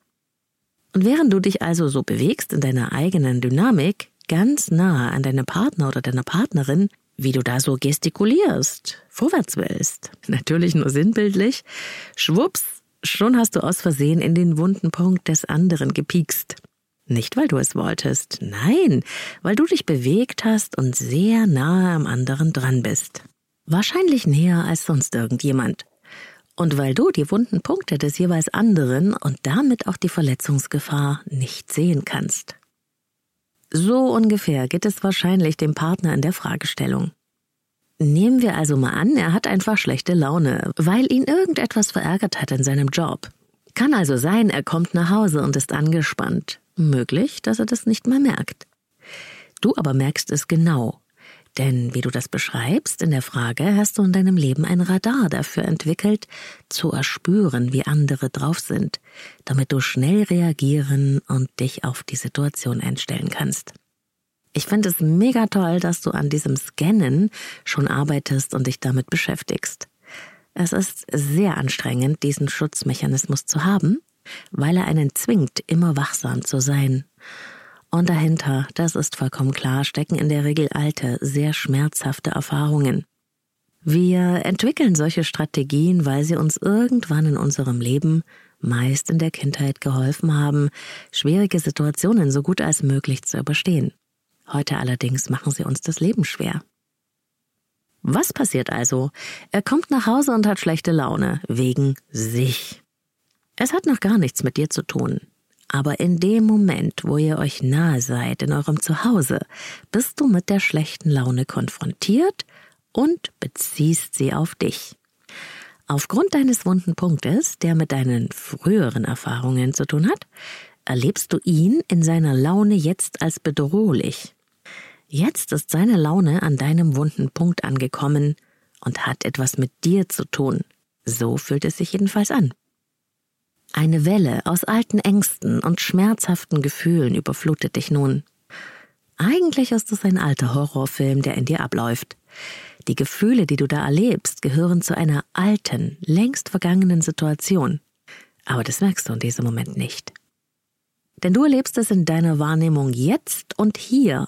Und 0.95 1.05
während 1.05 1.33
du 1.33 1.41
dich 1.41 1.63
also 1.63 1.89
so 1.89 2.05
bewegst 2.05 2.53
in 2.53 2.61
deiner 2.61 2.93
eigenen 2.93 3.41
Dynamik, 3.41 4.13
ganz 4.29 4.71
nahe 4.71 5.11
an 5.11 5.25
deinem 5.25 5.47
Partner 5.47 5.89
oder 5.89 6.01
deiner 6.01 6.23
Partnerin, 6.23 6.91
wie 7.23 7.33
du 7.33 7.43
da 7.43 7.61
so 7.61 7.77
gestikulierst, 7.79 9.03
vorwärts 9.09 9.57
willst. 9.57 10.11
Natürlich 10.27 10.75
nur 10.75 10.91
sinnbildlich. 10.91 11.63
Schwupps, 12.17 12.65
schon 13.03 13.37
hast 13.37 13.57
du 13.57 13.61
aus 13.61 13.81
Versehen 13.81 14.21
in 14.21 14.35
den 14.35 14.59
wunden 14.59 14.91
Punkt 14.91 15.29
des 15.29 15.45
anderen 15.45 15.95
gepiekst. 15.95 16.57
Nicht, 17.07 17.37
weil 17.37 17.49
du 17.49 17.59
es 17.59 17.75
wolltest, 17.75 18.39
nein, 18.41 19.03
weil 19.43 19.57
du 19.57 19.67
dich 19.67 19.87
bewegt 19.87 20.45
hast 20.45 20.79
und 20.79 20.95
sehr 20.95 21.47
nahe 21.47 21.95
am 21.95 22.07
anderen 22.07 22.53
dran 22.53 22.83
bist. 22.83 23.23
Wahrscheinlich 23.67 24.27
näher 24.27 24.65
als 24.65 24.87
sonst 24.87 25.15
irgendjemand. 25.15 25.85
Und 26.57 26.77
weil 26.77 26.95
du 26.95 27.11
die 27.11 27.31
wunden 27.31 27.63
Punkte 27.63 27.99
des 27.99 28.19
jeweils 28.19 28.49
anderen 28.49 29.15
und 29.15 29.39
damit 29.43 29.87
auch 29.89 29.97
die 29.97 30.09
Verletzungsgefahr 30.09 31.23
nicht 31.27 31.73
sehen 31.73 32.05
kannst. 32.05 32.57
So 33.73 34.13
ungefähr 34.13 34.69
geht 34.69 34.85
es 34.85 35.03
wahrscheinlich 35.03 35.57
dem 35.57 35.75
Partner 35.75 36.13
in 36.13 36.21
der 36.21 36.35
Fragestellung. 36.35 37.13
Nehmen 37.99 38.43
wir 38.43 38.57
also 38.57 38.77
mal 38.77 38.91
an, 38.91 39.17
er 39.17 39.33
hat 39.33 39.47
einfach 39.47 39.79
schlechte 39.79 40.13
Laune, 40.13 40.73
weil 40.77 41.11
ihn 41.11 41.25
irgendetwas 41.25 41.91
verärgert 41.91 42.41
hat 42.41 42.51
in 42.51 42.63
seinem 42.63 42.89
Job. 42.89 43.31
Kann 43.75 43.95
also 43.95 44.17
sein, 44.17 44.51
er 44.51 44.63
kommt 44.63 44.93
nach 44.93 45.11
Hause 45.11 45.43
und 45.43 45.57
ist 45.57 45.73
angespannt. 45.73 46.61
Möglich, 46.77 47.43
dass 47.43 47.59
er 47.59 47.67
das 47.67 47.87
nicht 47.87 48.07
mal 48.07 48.21
merkt. 48.21 48.67
Du 49.61 49.73
aber 49.77 49.95
merkst 49.95 50.31
es 50.33 50.49
genau. 50.49 51.02
Denn 51.59 51.95
wie 51.95 52.01
du 52.01 52.11
das 52.11 52.29
beschreibst 52.29 53.03
in 53.03 53.11
der 53.11 53.21
Frage, 53.21 53.77
hast 53.77 53.99
du 53.99 54.05
in 54.05 54.13
deinem 54.13 54.37
Leben 54.37 54.65
ein 54.65 54.81
Radar 54.81 55.29
dafür 55.29 55.65
entwickelt, 55.65 56.27
zu 56.71 56.93
erspüren, 56.93 57.73
wie 57.75 57.85
andere 57.85 58.31
drauf 58.31 58.59
sind, 58.59 59.01
damit 59.45 59.71
du 59.71 59.81
schnell 59.81 60.23
reagieren 60.23 61.21
und 61.29 61.51
dich 61.61 61.85
auf 61.85 62.05
die 62.05 62.17
Situation 62.17 62.81
einstellen 62.81 63.29
kannst. 63.29 63.75
Ich 64.55 64.67
finde 64.67 64.89
es 64.89 65.01
mega 65.01 65.47
toll, 65.47 65.81
dass 65.81 66.01
du 66.01 66.11
an 66.11 66.31
diesem 66.31 66.57
Scannen 66.57 67.31
schon 67.65 67.89
arbeitest 67.89 68.55
und 68.55 68.67
dich 68.67 68.81
damit 68.81 69.09
beschäftigst. 69.09 69.89
Es 70.55 70.73
ist 70.73 71.07
sehr 71.13 71.57
anstrengend, 71.57 72.23
diesen 72.23 72.49
Schutzmechanismus 72.49 73.47
zu 73.47 73.65
haben, 73.65 73.99
weil 74.51 74.77
er 74.77 74.87
einen 74.87 75.15
zwingt, 75.15 75.61
immer 75.67 75.97
wachsam 75.97 76.45
zu 76.45 76.61
sein. 76.61 77.05
Und 77.95 78.09
dahinter, 78.09 78.67
das 78.75 78.97
ist 78.97 79.17
vollkommen 79.17 79.53
klar, 79.53 79.85
stecken 79.85 80.15
in 80.15 80.31
der 80.31 80.45
Regel 80.45 80.69
alte, 80.71 81.19
sehr 81.21 81.53
schmerzhafte 81.53 82.31
Erfahrungen. 82.31 83.05
Wir 83.85 84.47
entwickeln 84.47 84.95
solche 84.95 85.25
Strategien, 85.25 86.07
weil 86.07 86.25
sie 86.25 86.37
uns 86.37 86.57
irgendwann 86.57 87.27
in 87.27 87.37
unserem 87.37 87.83
Leben, 87.83 88.23
meist 88.61 89.11
in 89.11 89.19
der 89.19 89.31
Kindheit, 89.31 89.83
geholfen 89.83 90.33
haben, 90.33 90.71
schwierige 91.11 91.61
Situationen 91.61 92.31
so 92.31 92.43
gut 92.43 92.63
als 92.63 92.83
möglich 92.83 93.25
zu 93.25 93.39
überstehen. 93.39 93.93
Heute 94.51 94.79
allerdings 94.79 95.29
machen 95.29 95.53
sie 95.53 95.65
uns 95.65 95.83
das 95.83 96.01
Leben 96.01 96.25
schwer. 96.25 96.63
Was 98.01 98.33
passiert 98.33 98.71
also? 98.71 99.11
Er 99.51 99.61
kommt 99.61 99.91
nach 99.91 100.07
Hause 100.07 100.33
und 100.33 100.47
hat 100.47 100.59
schlechte 100.59 100.93
Laune, 100.93 101.43
wegen 101.47 101.97
sich. 102.09 102.83
Es 103.57 103.75
hat 103.75 103.85
noch 103.85 104.01
gar 104.01 104.17
nichts 104.17 104.43
mit 104.45 104.57
dir 104.57 104.71
zu 104.71 104.83
tun. 104.83 105.21
Aber 105.73 106.01
in 106.01 106.19
dem 106.19 106.45
Moment, 106.45 107.01
wo 107.03 107.17
ihr 107.17 107.39
euch 107.39 107.63
nahe 107.63 108.03
seid 108.03 108.43
in 108.43 108.53
eurem 108.53 108.81
Zuhause, 108.81 109.41
bist 109.91 110.21
du 110.21 110.29
mit 110.29 110.51
der 110.51 110.61
schlechten 110.61 111.09
Laune 111.09 111.47
konfrontiert 111.47 112.45
und 112.93 113.33
beziehst 113.41 114.15
sie 114.15 114.35
auf 114.35 114.55
dich. 114.55 114.97
Aufgrund 115.87 116.35
deines 116.35 116.67
wunden 116.67 116.95
Punktes, 116.95 117.59
der 117.59 117.75
mit 117.75 117.91
deinen 117.91 118.31
früheren 118.33 119.05
Erfahrungen 119.05 119.73
zu 119.73 119.87
tun 119.87 120.09
hat, 120.09 120.27
erlebst 120.85 121.33
du 121.33 121.39
ihn 121.43 121.81
in 121.89 122.03
seiner 122.03 122.35
Laune 122.35 122.75
jetzt 122.75 123.23
als 123.23 123.41
bedrohlich. 123.41 124.35
Jetzt 125.09 125.53
ist 125.53 125.71
seine 125.71 125.97
Laune 125.97 126.43
an 126.43 126.59
deinem 126.59 126.97
wunden 126.97 127.31
Punkt 127.31 127.65
angekommen 127.65 128.37
und 128.85 129.07
hat 129.07 129.25
etwas 129.25 129.57
mit 129.57 129.73
dir 129.85 130.07
zu 130.11 130.27
tun. 130.27 130.61
So 131.07 131.39
fühlt 131.39 131.65
es 131.65 131.79
sich 131.79 131.93
jedenfalls 131.95 132.31
an. 132.31 132.53
Eine 133.73 134.05
Welle 134.05 134.43
aus 134.45 134.65
alten 134.65 134.99
Ängsten 134.99 135.61
und 135.61 135.81
schmerzhaften 135.81 136.61
Gefühlen 136.61 137.15
überflutet 137.15 137.77
dich 137.77 137.91
nun. 137.91 138.23
Eigentlich 139.17 139.73
ist 139.73 139.93
es 139.93 140.05
ein 140.05 140.19
alter 140.19 140.55
Horrorfilm, 140.55 141.23
der 141.23 141.37
in 141.37 141.45
dir 141.45 141.61
abläuft. 141.61 142.17
Die 142.89 142.95
Gefühle, 142.95 143.47
die 143.47 143.57
du 143.57 143.67
da 143.67 143.85
erlebst, 143.85 144.43
gehören 144.43 144.83
zu 144.83 144.97
einer 144.97 145.25
alten, 145.33 145.97
längst 146.01 146.49
vergangenen 146.49 147.01
Situation. 147.01 147.81
Aber 148.45 148.65
das 148.65 148.81
merkst 148.81 149.09
du 149.09 149.15
in 149.15 149.21
diesem 149.21 149.45
Moment 149.45 149.77
nicht. 149.77 150.13
Denn 151.23 151.33
du 151.33 151.45
erlebst 151.45 151.79
es 151.79 151.91
in 151.91 152.05
deiner 152.05 152.39
Wahrnehmung 152.39 152.93
jetzt 152.93 153.59
und 153.59 153.79
hier. 153.79 154.27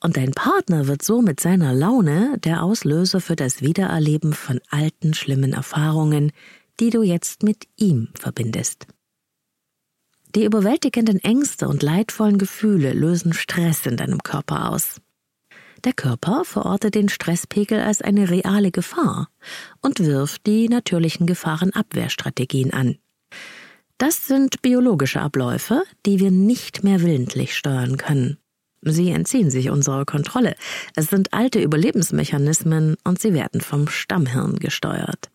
Und 0.00 0.16
dein 0.16 0.32
Partner 0.32 0.86
wird 0.86 1.02
so 1.02 1.22
mit 1.22 1.38
seiner 1.38 1.74
Laune 1.74 2.38
der 2.38 2.62
Auslöser 2.62 3.20
für 3.20 3.36
das 3.36 3.60
Wiedererleben 3.60 4.32
von 4.32 4.60
alten, 4.70 5.14
schlimmen 5.14 5.52
Erfahrungen, 5.52 6.32
die 6.80 6.90
du 6.90 7.02
jetzt 7.02 7.42
mit 7.42 7.66
ihm 7.76 8.08
verbindest. 8.14 8.86
Die 10.34 10.44
überwältigenden 10.44 11.18
Ängste 11.20 11.68
und 11.68 11.82
leidvollen 11.82 12.38
Gefühle 12.38 12.92
lösen 12.92 13.32
Stress 13.32 13.86
in 13.86 13.96
deinem 13.96 14.22
Körper 14.22 14.70
aus. 14.70 15.00
Der 15.84 15.92
Körper 15.92 16.44
verortet 16.44 16.94
den 16.94 17.08
Stresspegel 17.08 17.80
als 17.80 18.02
eine 18.02 18.30
reale 18.30 18.70
Gefahr 18.70 19.28
und 19.80 20.00
wirft 20.00 20.46
die 20.46 20.68
natürlichen 20.68 21.26
Gefahrenabwehrstrategien 21.26 22.72
an. 22.72 22.98
Das 23.98 24.26
sind 24.26 24.60
biologische 24.62 25.20
Abläufe, 25.20 25.84
die 26.04 26.18
wir 26.18 26.30
nicht 26.30 26.82
mehr 26.82 27.02
willentlich 27.02 27.54
steuern 27.54 27.96
können. 27.96 28.38
Sie 28.82 29.10
entziehen 29.10 29.50
sich 29.50 29.70
unserer 29.70 30.04
Kontrolle. 30.04 30.56
Es 30.96 31.08
sind 31.08 31.32
alte 31.32 31.60
Überlebensmechanismen 31.60 32.96
und 33.04 33.20
sie 33.20 33.32
werden 33.32 33.60
vom 33.60 33.88
Stammhirn 33.88 34.56
gesteuert. 34.56 35.30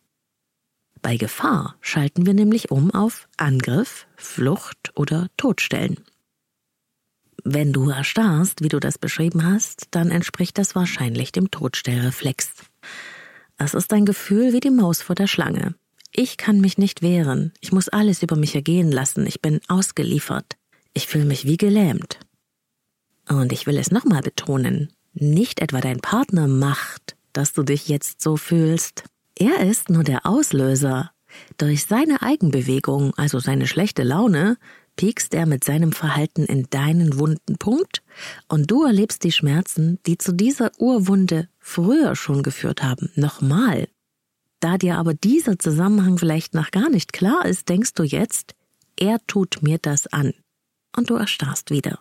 Bei 1.02 1.18
Gefahr 1.18 1.76
schalten 1.82 2.26
wir 2.26 2.34
nämlich 2.34 2.72
um 2.72 2.92
auf 2.92 3.28
Angriff, 3.38 4.08
Flucht 4.16 4.92
oder 4.96 5.28
Todstellen. 5.38 5.98
Wenn 7.44 7.72
du 7.72 7.90
erstarrst, 7.90 8.62
wie 8.62 8.68
du 8.68 8.80
das 8.80 8.98
beschrieben 8.98 9.46
hast, 9.46 9.88
dann 9.92 10.12
entspricht 10.12 10.58
das 10.58 10.76
wahrscheinlich 10.76 11.32
dem 11.32 11.52
Todstellreflex. 11.52 12.52
Es 13.58 13.74
ist 13.74 13.94
ein 13.94 14.06
Gefühl 14.06 14.54
wie 14.54 14.60
die 14.60 14.72
Maus 14.72 15.02
vor 15.02 15.16
der 15.16 15.28
Schlange. 15.28 15.76
Ich 16.12 16.38
kann 16.38 16.60
mich 16.60 16.78
nicht 16.78 17.02
wehren, 17.02 17.54
ich 17.62 17.72
muss 17.72 17.88
alles 17.88 18.24
über 18.24 18.36
mich 18.36 18.56
ergehen 18.56 18.92
lassen, 18.92 19.26
ich 19.26 19.42
bin 19.42 19.62
ausgeliefert, 19.68 20.58
ich 20.94 21.08
fühle 21.08 21.26
mich 21.26 21.46
wie 21.46 21.58
gelähmt. 21.58 22.20
Und 23.28 23.54
ich 23.54 23.68
will 23.68 23.78
es 23.78 23.92
nochmal 23.92 24.22
betonen, 24.22 24.92
nicht 25.14 25.62
etwa 25.62 25.82
dein 25.82 26.00
Partner 26.00 26.48
macht, 26.48 27.16
dass 27.32 27.54
du 27.54 27.64
dich 27.64 27.88
jetzt 27.88 28.22
so 28.22 28.38
fühlst, 28.38 29.04
er 29.40 29.68
ist 29.68 29.90
nur 29.90 30.04
der 30.04 30.26
Auslöser. 30.26 31.12
Durch 31.58 31.86
seine 31.86 32.22
Eigenbewegung, 32.22 33.14
also 33.16 33.40
seine 33.40 33.68
schlechte 33.68 34.04
Laune, 34.04 34.58
piekst 34.96 35.34
er 35.34 35.46
mit 35.46 35.64
seinem 35.64 35.94
Verhalten 35.94 36.44
in 36.44 36.68
deinen 36.70 37.18
wunden 37.18 37.58
Punkt 37.58 38.04
und 38.50 38.70
du 38.70 38.84
erlebst 38.84 39.24
die 39.24 39.32
Schmerzen, 39.32 39.98
die 40.06 40.18
zu 40.18 40.34
dieser 40.34 40.72
Urwunde 40.78 41.48
früher 41.58 42.16
schon 42.18 42.44
geführt 42.44 42.84
haben, 42.84 43.10
nochmal. 43.16 43.88
Da 44.60 44.78
dir 44.78 44.98
aber 44.98 45.14
dieser 45.14 45.58
Zusammenhang 45.58 46.18
vielleicht 46.18 46.54
noch 46.54 46.72
gar 46.72 46.90
nicht 46.90 47.14
klar 47.14 47.46
ist, 47.46 47.70
denkst 47.70 47.94
du 47.94 48.04
jetzt, 48.04 48.56
er 49.00 49.20
tut 49.26 49.60
mir 49.62 49.78
das 49.78 50.08
an. 50.08 50.34
Und 50.98 51.10
du 51.10 51.16
erstarrst 51.16 51.72
wieder. 51.72 52.00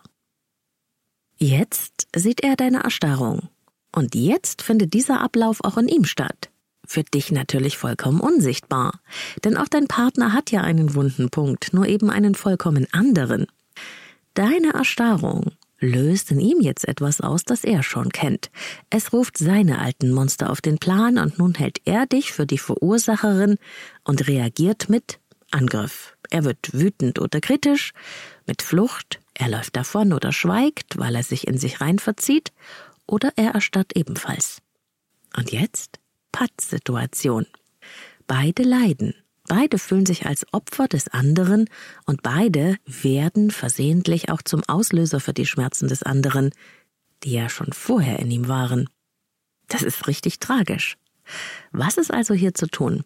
Jetzt 1.37 2.07
sieht 2.13 2.41
er 2.41 2.57
deine 2.57 2.83
Erstarrung 2.83 3.47
Und 3.95 4.13
jetzt 4.13 4.61
findet 4.61 4.93
dieser 4.93 5.21
Ablauf 5.21 5.63
auch 5.63 5.77
in 5.77 5.87
ihm 5.87 6.03
statt. 6.03 6.48
Für 6.91 7.03
dich 7.03 7.31
natürlich 7.31 7.77
vollkommen 7.77 8.19
unsichtbar. 8.19 8.99
Denn 9.43 9.57
auch 9.57 9.67
dein 9.67 9.87
Partner 9.87 10.33
hat 10.33 10.49
ja 10.49 10.61
einen 10.61 10.95
wunden 10.95 11.29
Punkt, 11.29 11.71
nur 11.71 11.85
eben 11.85 12.09
einen 12.09 12.33
vollkommen 12.33 12.87
anderen. 12.91 13.45
Deine 14.33 14.73
Erstarrung 14.73 15.51
löst 15.77 16.31
in 16.31 16.39
ihm 16.39 16.61
jetzt 16.61 16.87
etwas 16.87 17.21
aus, 17.21 17.43
das 17.43 17.63
er 17.63 17.83
schon 17.83 18.09
kennt. 18.09 18.49
Es 18.89 19.13
ruft 19.13 19.37
seine 19.37 19.77
alten 19.77 20.11
Monster 20.11 20.49
auf 20.49 20.61
den 20.61 20.79
Plan 20.79 21.19
und 21.19 21.37
nun 21.37 21.53
hält 21.53 21.79
er 21.85 22.07
dich 22.07 22.31
für 22.31 22.47
die 22.47 22.57
Verursacherin 22.57 23.59
und 24.03 24.27
reagiert 24.27 24.89
mit 24.89 25.19
Angriff. 25.51 26.15
Er 26.31 26.43
wird 26.43 26.73
wütend 26.73 27.19
oder 27.19 27.39
kritisch, 27.39 27.93
mit 28.47 28.63
Flucht, 28.63 29.19
er 29.35 29.49
läuft 29.49 29.75
davon 29.75 30.11
oder 30.11 30.31
schweigt, 30.31 30.97
weil 30.97 31.15
er 31.15 31.23
sich 31.23 31.47
in 31.47 31.59
sich 31.59 31.81
rein 31.81 31.99
verzieht, 31.99 32.51
oder 33.05 33.31
er 33.35 33.51
erstarrt 33.51 33.95
ebenfalls. 33.95 34.63
Und 35.37 35.51
jetzt 35.51 35.98
Pattsituation. 36.31 37.45
Beide 38.27 38.63
leiden. 38.63 39.13
Beide 39.47 39.79
fühlen 39.79 40.05
sich 40.05 40.27
als 40.27 40.45
Opfer 40.53 40.87
des 40.87 41.07
anderen 41.07 41.69
und 42.05 42.21
beide 42.21 42.77
werden 42.85 43.49
versehentlich 43.49 44.29
auch 44.29 44.43
zum 44.43 44.61
Auslöser 44.67 45.19
für 45.19 45.33
die 45.33 45.47
Schmerzen 45.47 45.87
des 45.87 46.03
anderen, 46.03 46.51
die 47.23 47.31
ja 47.31 47.49
schon 47.49 47.73
vorher 47.73 48.19
in 48.19 48.29
ihm 48.29 48.47
waren. 48.47 48.89
Das 49.67 49.81
ist 49.81 50.07
richtig 50.07 50.39
tragisch. 50.39 50.97
Was 51.71 51.97
ist 51.97 52.13
also 52.13 52.33
hier 52.33 52.53
zu 52.53 52.67
tun? 52.67 53.03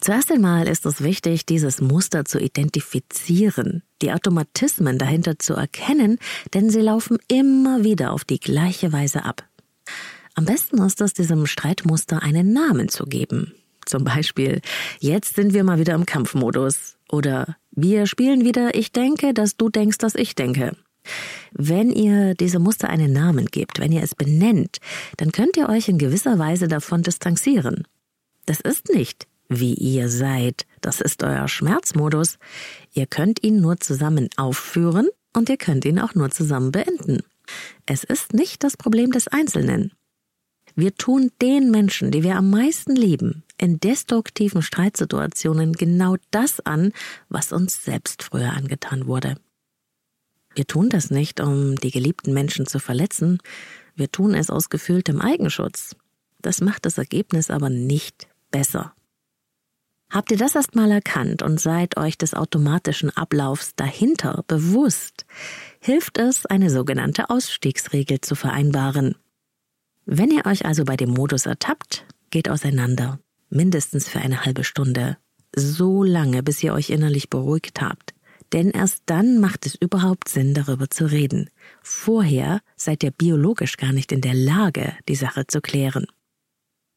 Zuerst 0.00 0.30
einmal 0.30 0.68
ist 0.68 0.84
es 0.84 1.02
wichtig, 1.02 1.46
dieses 1.46 1.80
Muster 1.80 2.24
zu 2.24 2.38
identifizieren, 2.38 3.82
die 4.02 4.12
Automatismen 4.12 4.98
dahinter 4.98 5.38
zu 5.38 5.54
erkennen, 5.54 6.18
denn 6.52 6.68
sie 6.68 6.80
laufen 6.80 7.18
immer 7.28 7.84
wieder 7.84 8.12
auf 8.12 8.24
die 8.24 8.40
gleiche 8.40 8.92
Weise 8.92 9.24
ab. 9.24 9.48
Am 10.34 10.44
besten 10.44 10.78
ist 10.82 11.00
es, 11.00 11.14
diesem 11.14 11.46
Streitmuster 11.46 12.22
einen 12.22 12.52
Namen 12.52 12.88
zu 12.88 13.04
geben. 13.04 13.54
Zum 13.86 14.04
Beispiel, 14.04 14.60
jetzt 14.98 15.36
sind 15.36 15.52
wir 15.52 15.64
mal 15.64 15.78
wieder 15.78 15.94
im 15.94 16.06
Kampfmodus. 16.06 16.96
Oder 17.10 17.56
wir 17.70 18.06
spielen 18.06 18.44
wieder 18.44 18.74
Ich 18.74 18.92
denke, 18.92 19.34
dass 19.34 19.56
du 19.56 19.68
denkst, 19.68 19.98
dass 19.98 20.14
ich 20.14 20.34
denke. 20.34 20.76
Wenn 21.52 21.92
ihr 21.92 22.34
diese 22.34 22.58
Muster 22.58 22.88
einen 22.88 23.12
Namen 23.12 23.46
gebt, 23.46 23.78
wenn 23.78 23.92
ihr 23.92 24.02
es 24.02 24.14
benennt, 24.14 24.78
dann 25.18 25.32
könnt 25.32 25.56
ihr 25.56 25.68
euch 25.68 25.88
in 25.88 25.98
gewisser 25.98 26.38
Weise 26.38 26.66
davon 26.66 27.02
distanzieren. 27.02 27.86
Das 28.46 28.60
ist 28.60 28.88
nicht 28.92 29.26
wie 29.48 29.74
ihr 29.74 30.08
seid. 30.08 30.66
Das 30.80 31.00
ist 31.00 31.22
euer 31.22 31.48
Schmerzmodus. 31.48 32.38
Ihr 32.92 33.06
könnt 33.06 33.42
ihn 33.42 33.60
nur 33.60 33.78
zusammen 33.80 34.28
aufführen 34.36 35.08
und 35.32 35.48
ihr 35.48 35.56
könnt 35.56 35.84
ihn 35.84 35.98
auch 35.98 36.14
nur 36.14 36.30
zusammen 36.30 36.72
beenden. 36.72 37.20
Es 37.86 38.04
ist 38.04 38.32
nicht 38.32 38.64
das 38.64 38.76
Problem 38.76 39.12
des 39.12 39.28
Einzelnen. 39.28 39.92
Wir 40.76 40.94
tun 40.94 41.30
den 41.40 41.70
Menschen, 41.70 42.10
die 42.10 42.24
wir 42.24 42.36
am 42.36 42.50
meisten 42.50 42.96
lieben, 42.96 43.44
in 43.58 43.78
destruktiven 43.78 44.60
Streitsituationen 44.60 45.72
genau 45.72 46.16
das 46.32 46.58
an, 46.60 46.92
was 47.28 47.52
uns 47.52 47.84
selbst 47.84 48.24
früher 48.24 48.52
angetan 48.52 49.06
wurde. 49.06 49.36
Wir 50.54 50.66
tun 50.66 50.88
das 50.88 51.10
nicht, 51.10 51.40
um 51.40 51.76
die 51.76 51.90
geliebten 51.90 52.32
Menschen 52.32 52.66
zu 52.66 52.78
verletzen, 52.78 53.38
wir 53.96 54.10
tun 54.10 54.34
es 54.34 54.50
aus 54.50 54.70
gefühltem 54.70 55.20
Eigenschutz. 55.20 55.94
Das 56.42 56.60
macht 56.60 56.84
das 56.86 56.98
Ergebnis 56.98 57.50
aber 57.50 57.70
nicht 57.70 58.26
besser. 58.50 58.92
Habt 60.10 60.30
ihr 60.30 60.36
das 60.36 60.54
erstmal 60.54 60.90
erkannt 60.90 61.42
und 61.42 61.60
seid 61.60 61.96
euch 61.96 62.18
des 62.18 62.34
automatischen 62.34 63.10
Ablaufs 63.10 63.74
dahinter 63.74 64.44
bewusst, 64.46 65.24
hilft 65.80 66.18
es, 66.18 66.46
eine 66.46 66.70
sogenannte 66.70 67.30
Ausstiegsregel 67.30 68.20
zu 68.20 68.34
vereinbaren. 68.34 69.16
Wenn 70.06 70.30
ihr 70.30 70.44
euch 70.46 70.66
also 70.66 70.84
bei 70.84 70.96
dem 70.96 71.10
Modus 71.10 71.46
ertappt, 71.46 72.04
geht 72.30 72.50
auseinander, 72.50 73.20
mindestens 73.48 74.08
für 74.08 74.20
eine 74.20 74.44
halbe 74.44 74.62
Stunde, 74.62 75.16
so 75.56 76.02
lange, 76.02 76.42
bis 76.42 76.62
ihr 76.62 76.74
euch 76.74 76.90
innerlich 76.90 77.30
beruhigt 77.30 77.80
habt. 77.80 78.12
Denn 78.52 78.70
erst 78.70 79.02
dann 79.06 79.40
macht 79.40 79.66
es 79.66 79.74
überhaupt 79.74 80.28
Sinn, 80.28 80.52
darüber 80.52 80.90
zu 80.90 81.10
reden. 81.10 81.48
Vorher 81.82 82.60
seid 82.76 83.02
ihr 83.02 83.10
biologisch 83.12 83.78
gar 83.78 83.92
nicht 83.92 84.12
in 84.12 84.20
der 84.20 84.34
Lage, 84.34 84.92
die 85.08 85.14
Sache 85.14 85.46
zu 85.46 85.60
klären. 85.60 86.06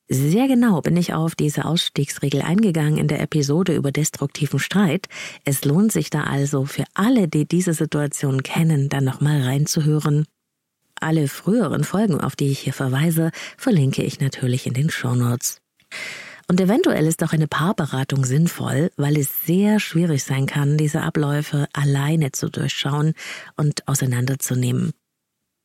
Sehr 0.10 0.48
genau 0.48 0.82
bin 0.82 0.96
ich 0.96 1.14
auf 1.14 1.36
diese 1.36 1.66
Ausstiegsregel 1.66 2.42
eingegangen 2.42 2.98
in 2.98 3.08
der 3.08 3.22
Episode 3.22 3.76
über 3.76 3.92
destruktiven 3.92 4.60
Streit. 4.60 5.08
Es 5.46 5.66
lohnt 5.66 5.92
sich 5.92 6.10
da 6.10 6.24
also 6.24 6.66
für 6.66 6.86
alle, 6.94 7.28
die 7.28 7.48
diese 7.48 7.74
Situation 7.74 8.44
kennen, 8.44 8.90
dann 8.90 9.04
nochmal 9.04 9.42
reinzuhören. 9.42 10.26
Alle 11.00 11.28
früheren 11.28 11.84
Folgen, 11.84 12.20
auf 12.20 12.36
die 12.36 12.50
ich 12.50 12.60
hier 12.60 12.74
verweise, 12.74 13.32
verlinke 13.58 14.04
ich 14.04 14.20
natürlich 14.20 14.68
in 14.68 14.74
den 14.74 14.90
Shownotes. 14.90 15.62
Und 16.50 16.62
eventuell 16.62 17.06
ist 17.08 17.24
auch 17.24 17.34
eine 17.34 17.48
Paarberatung 17.48 18.24
sinnvoll, 18.24 18.90
weil 18.96 19.18
es 19.18 19.46
sehr 19.46 19.80
schwierig 19.80 20.24
sein 20.24 20.46
kann, 20.46 20.78
diese 20.78 21.02
Abläufe 21.02 21.68
alleine 21.74 22.32
zu 22.32 22.50
durchschauen 22.50 23.14
und 23.58 23.86
auseinanderzunehmen. 23.88 24.94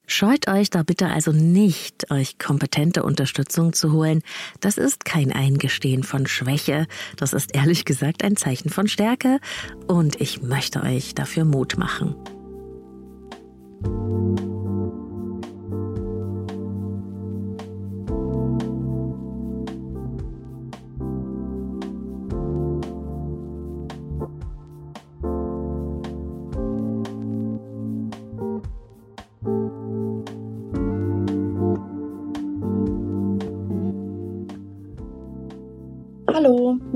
Scheut 0.09 0.49
euch 0.49 0.69
da 0.69 0.83
bitte 0.83 1.07
also 1.07 1.31
nicht, 1.31 2.11
euch 2.11 2.37
kompetente 2.37 3.05
Unterstützung 3.05 3.73
zu 3.73 3.93
holen. 3.93 4.23
Das 4.61 4.77
ist 4.77 5.05
kein 5.05 5.33
Eingestehen 5.33 6.03
von 6.03 6.27
Schwäche, 6.27 6.87
das 7.17 7.33
ist 7.33 7.55
ehrlich 7.55 7.85
gesagt 7.85 8.25
ein 8.25 8.37
Zeichen 8.37 8.69
von 8.69 8.89
Stärke 8.89 9.39
und 9.87 10.21
ich 10.21 10.43
möchte 10.43 10.83
euch 10.83 11.15
dafür 11.15 11.45
Mut 11.45 11.79
machen. 11.79 12.17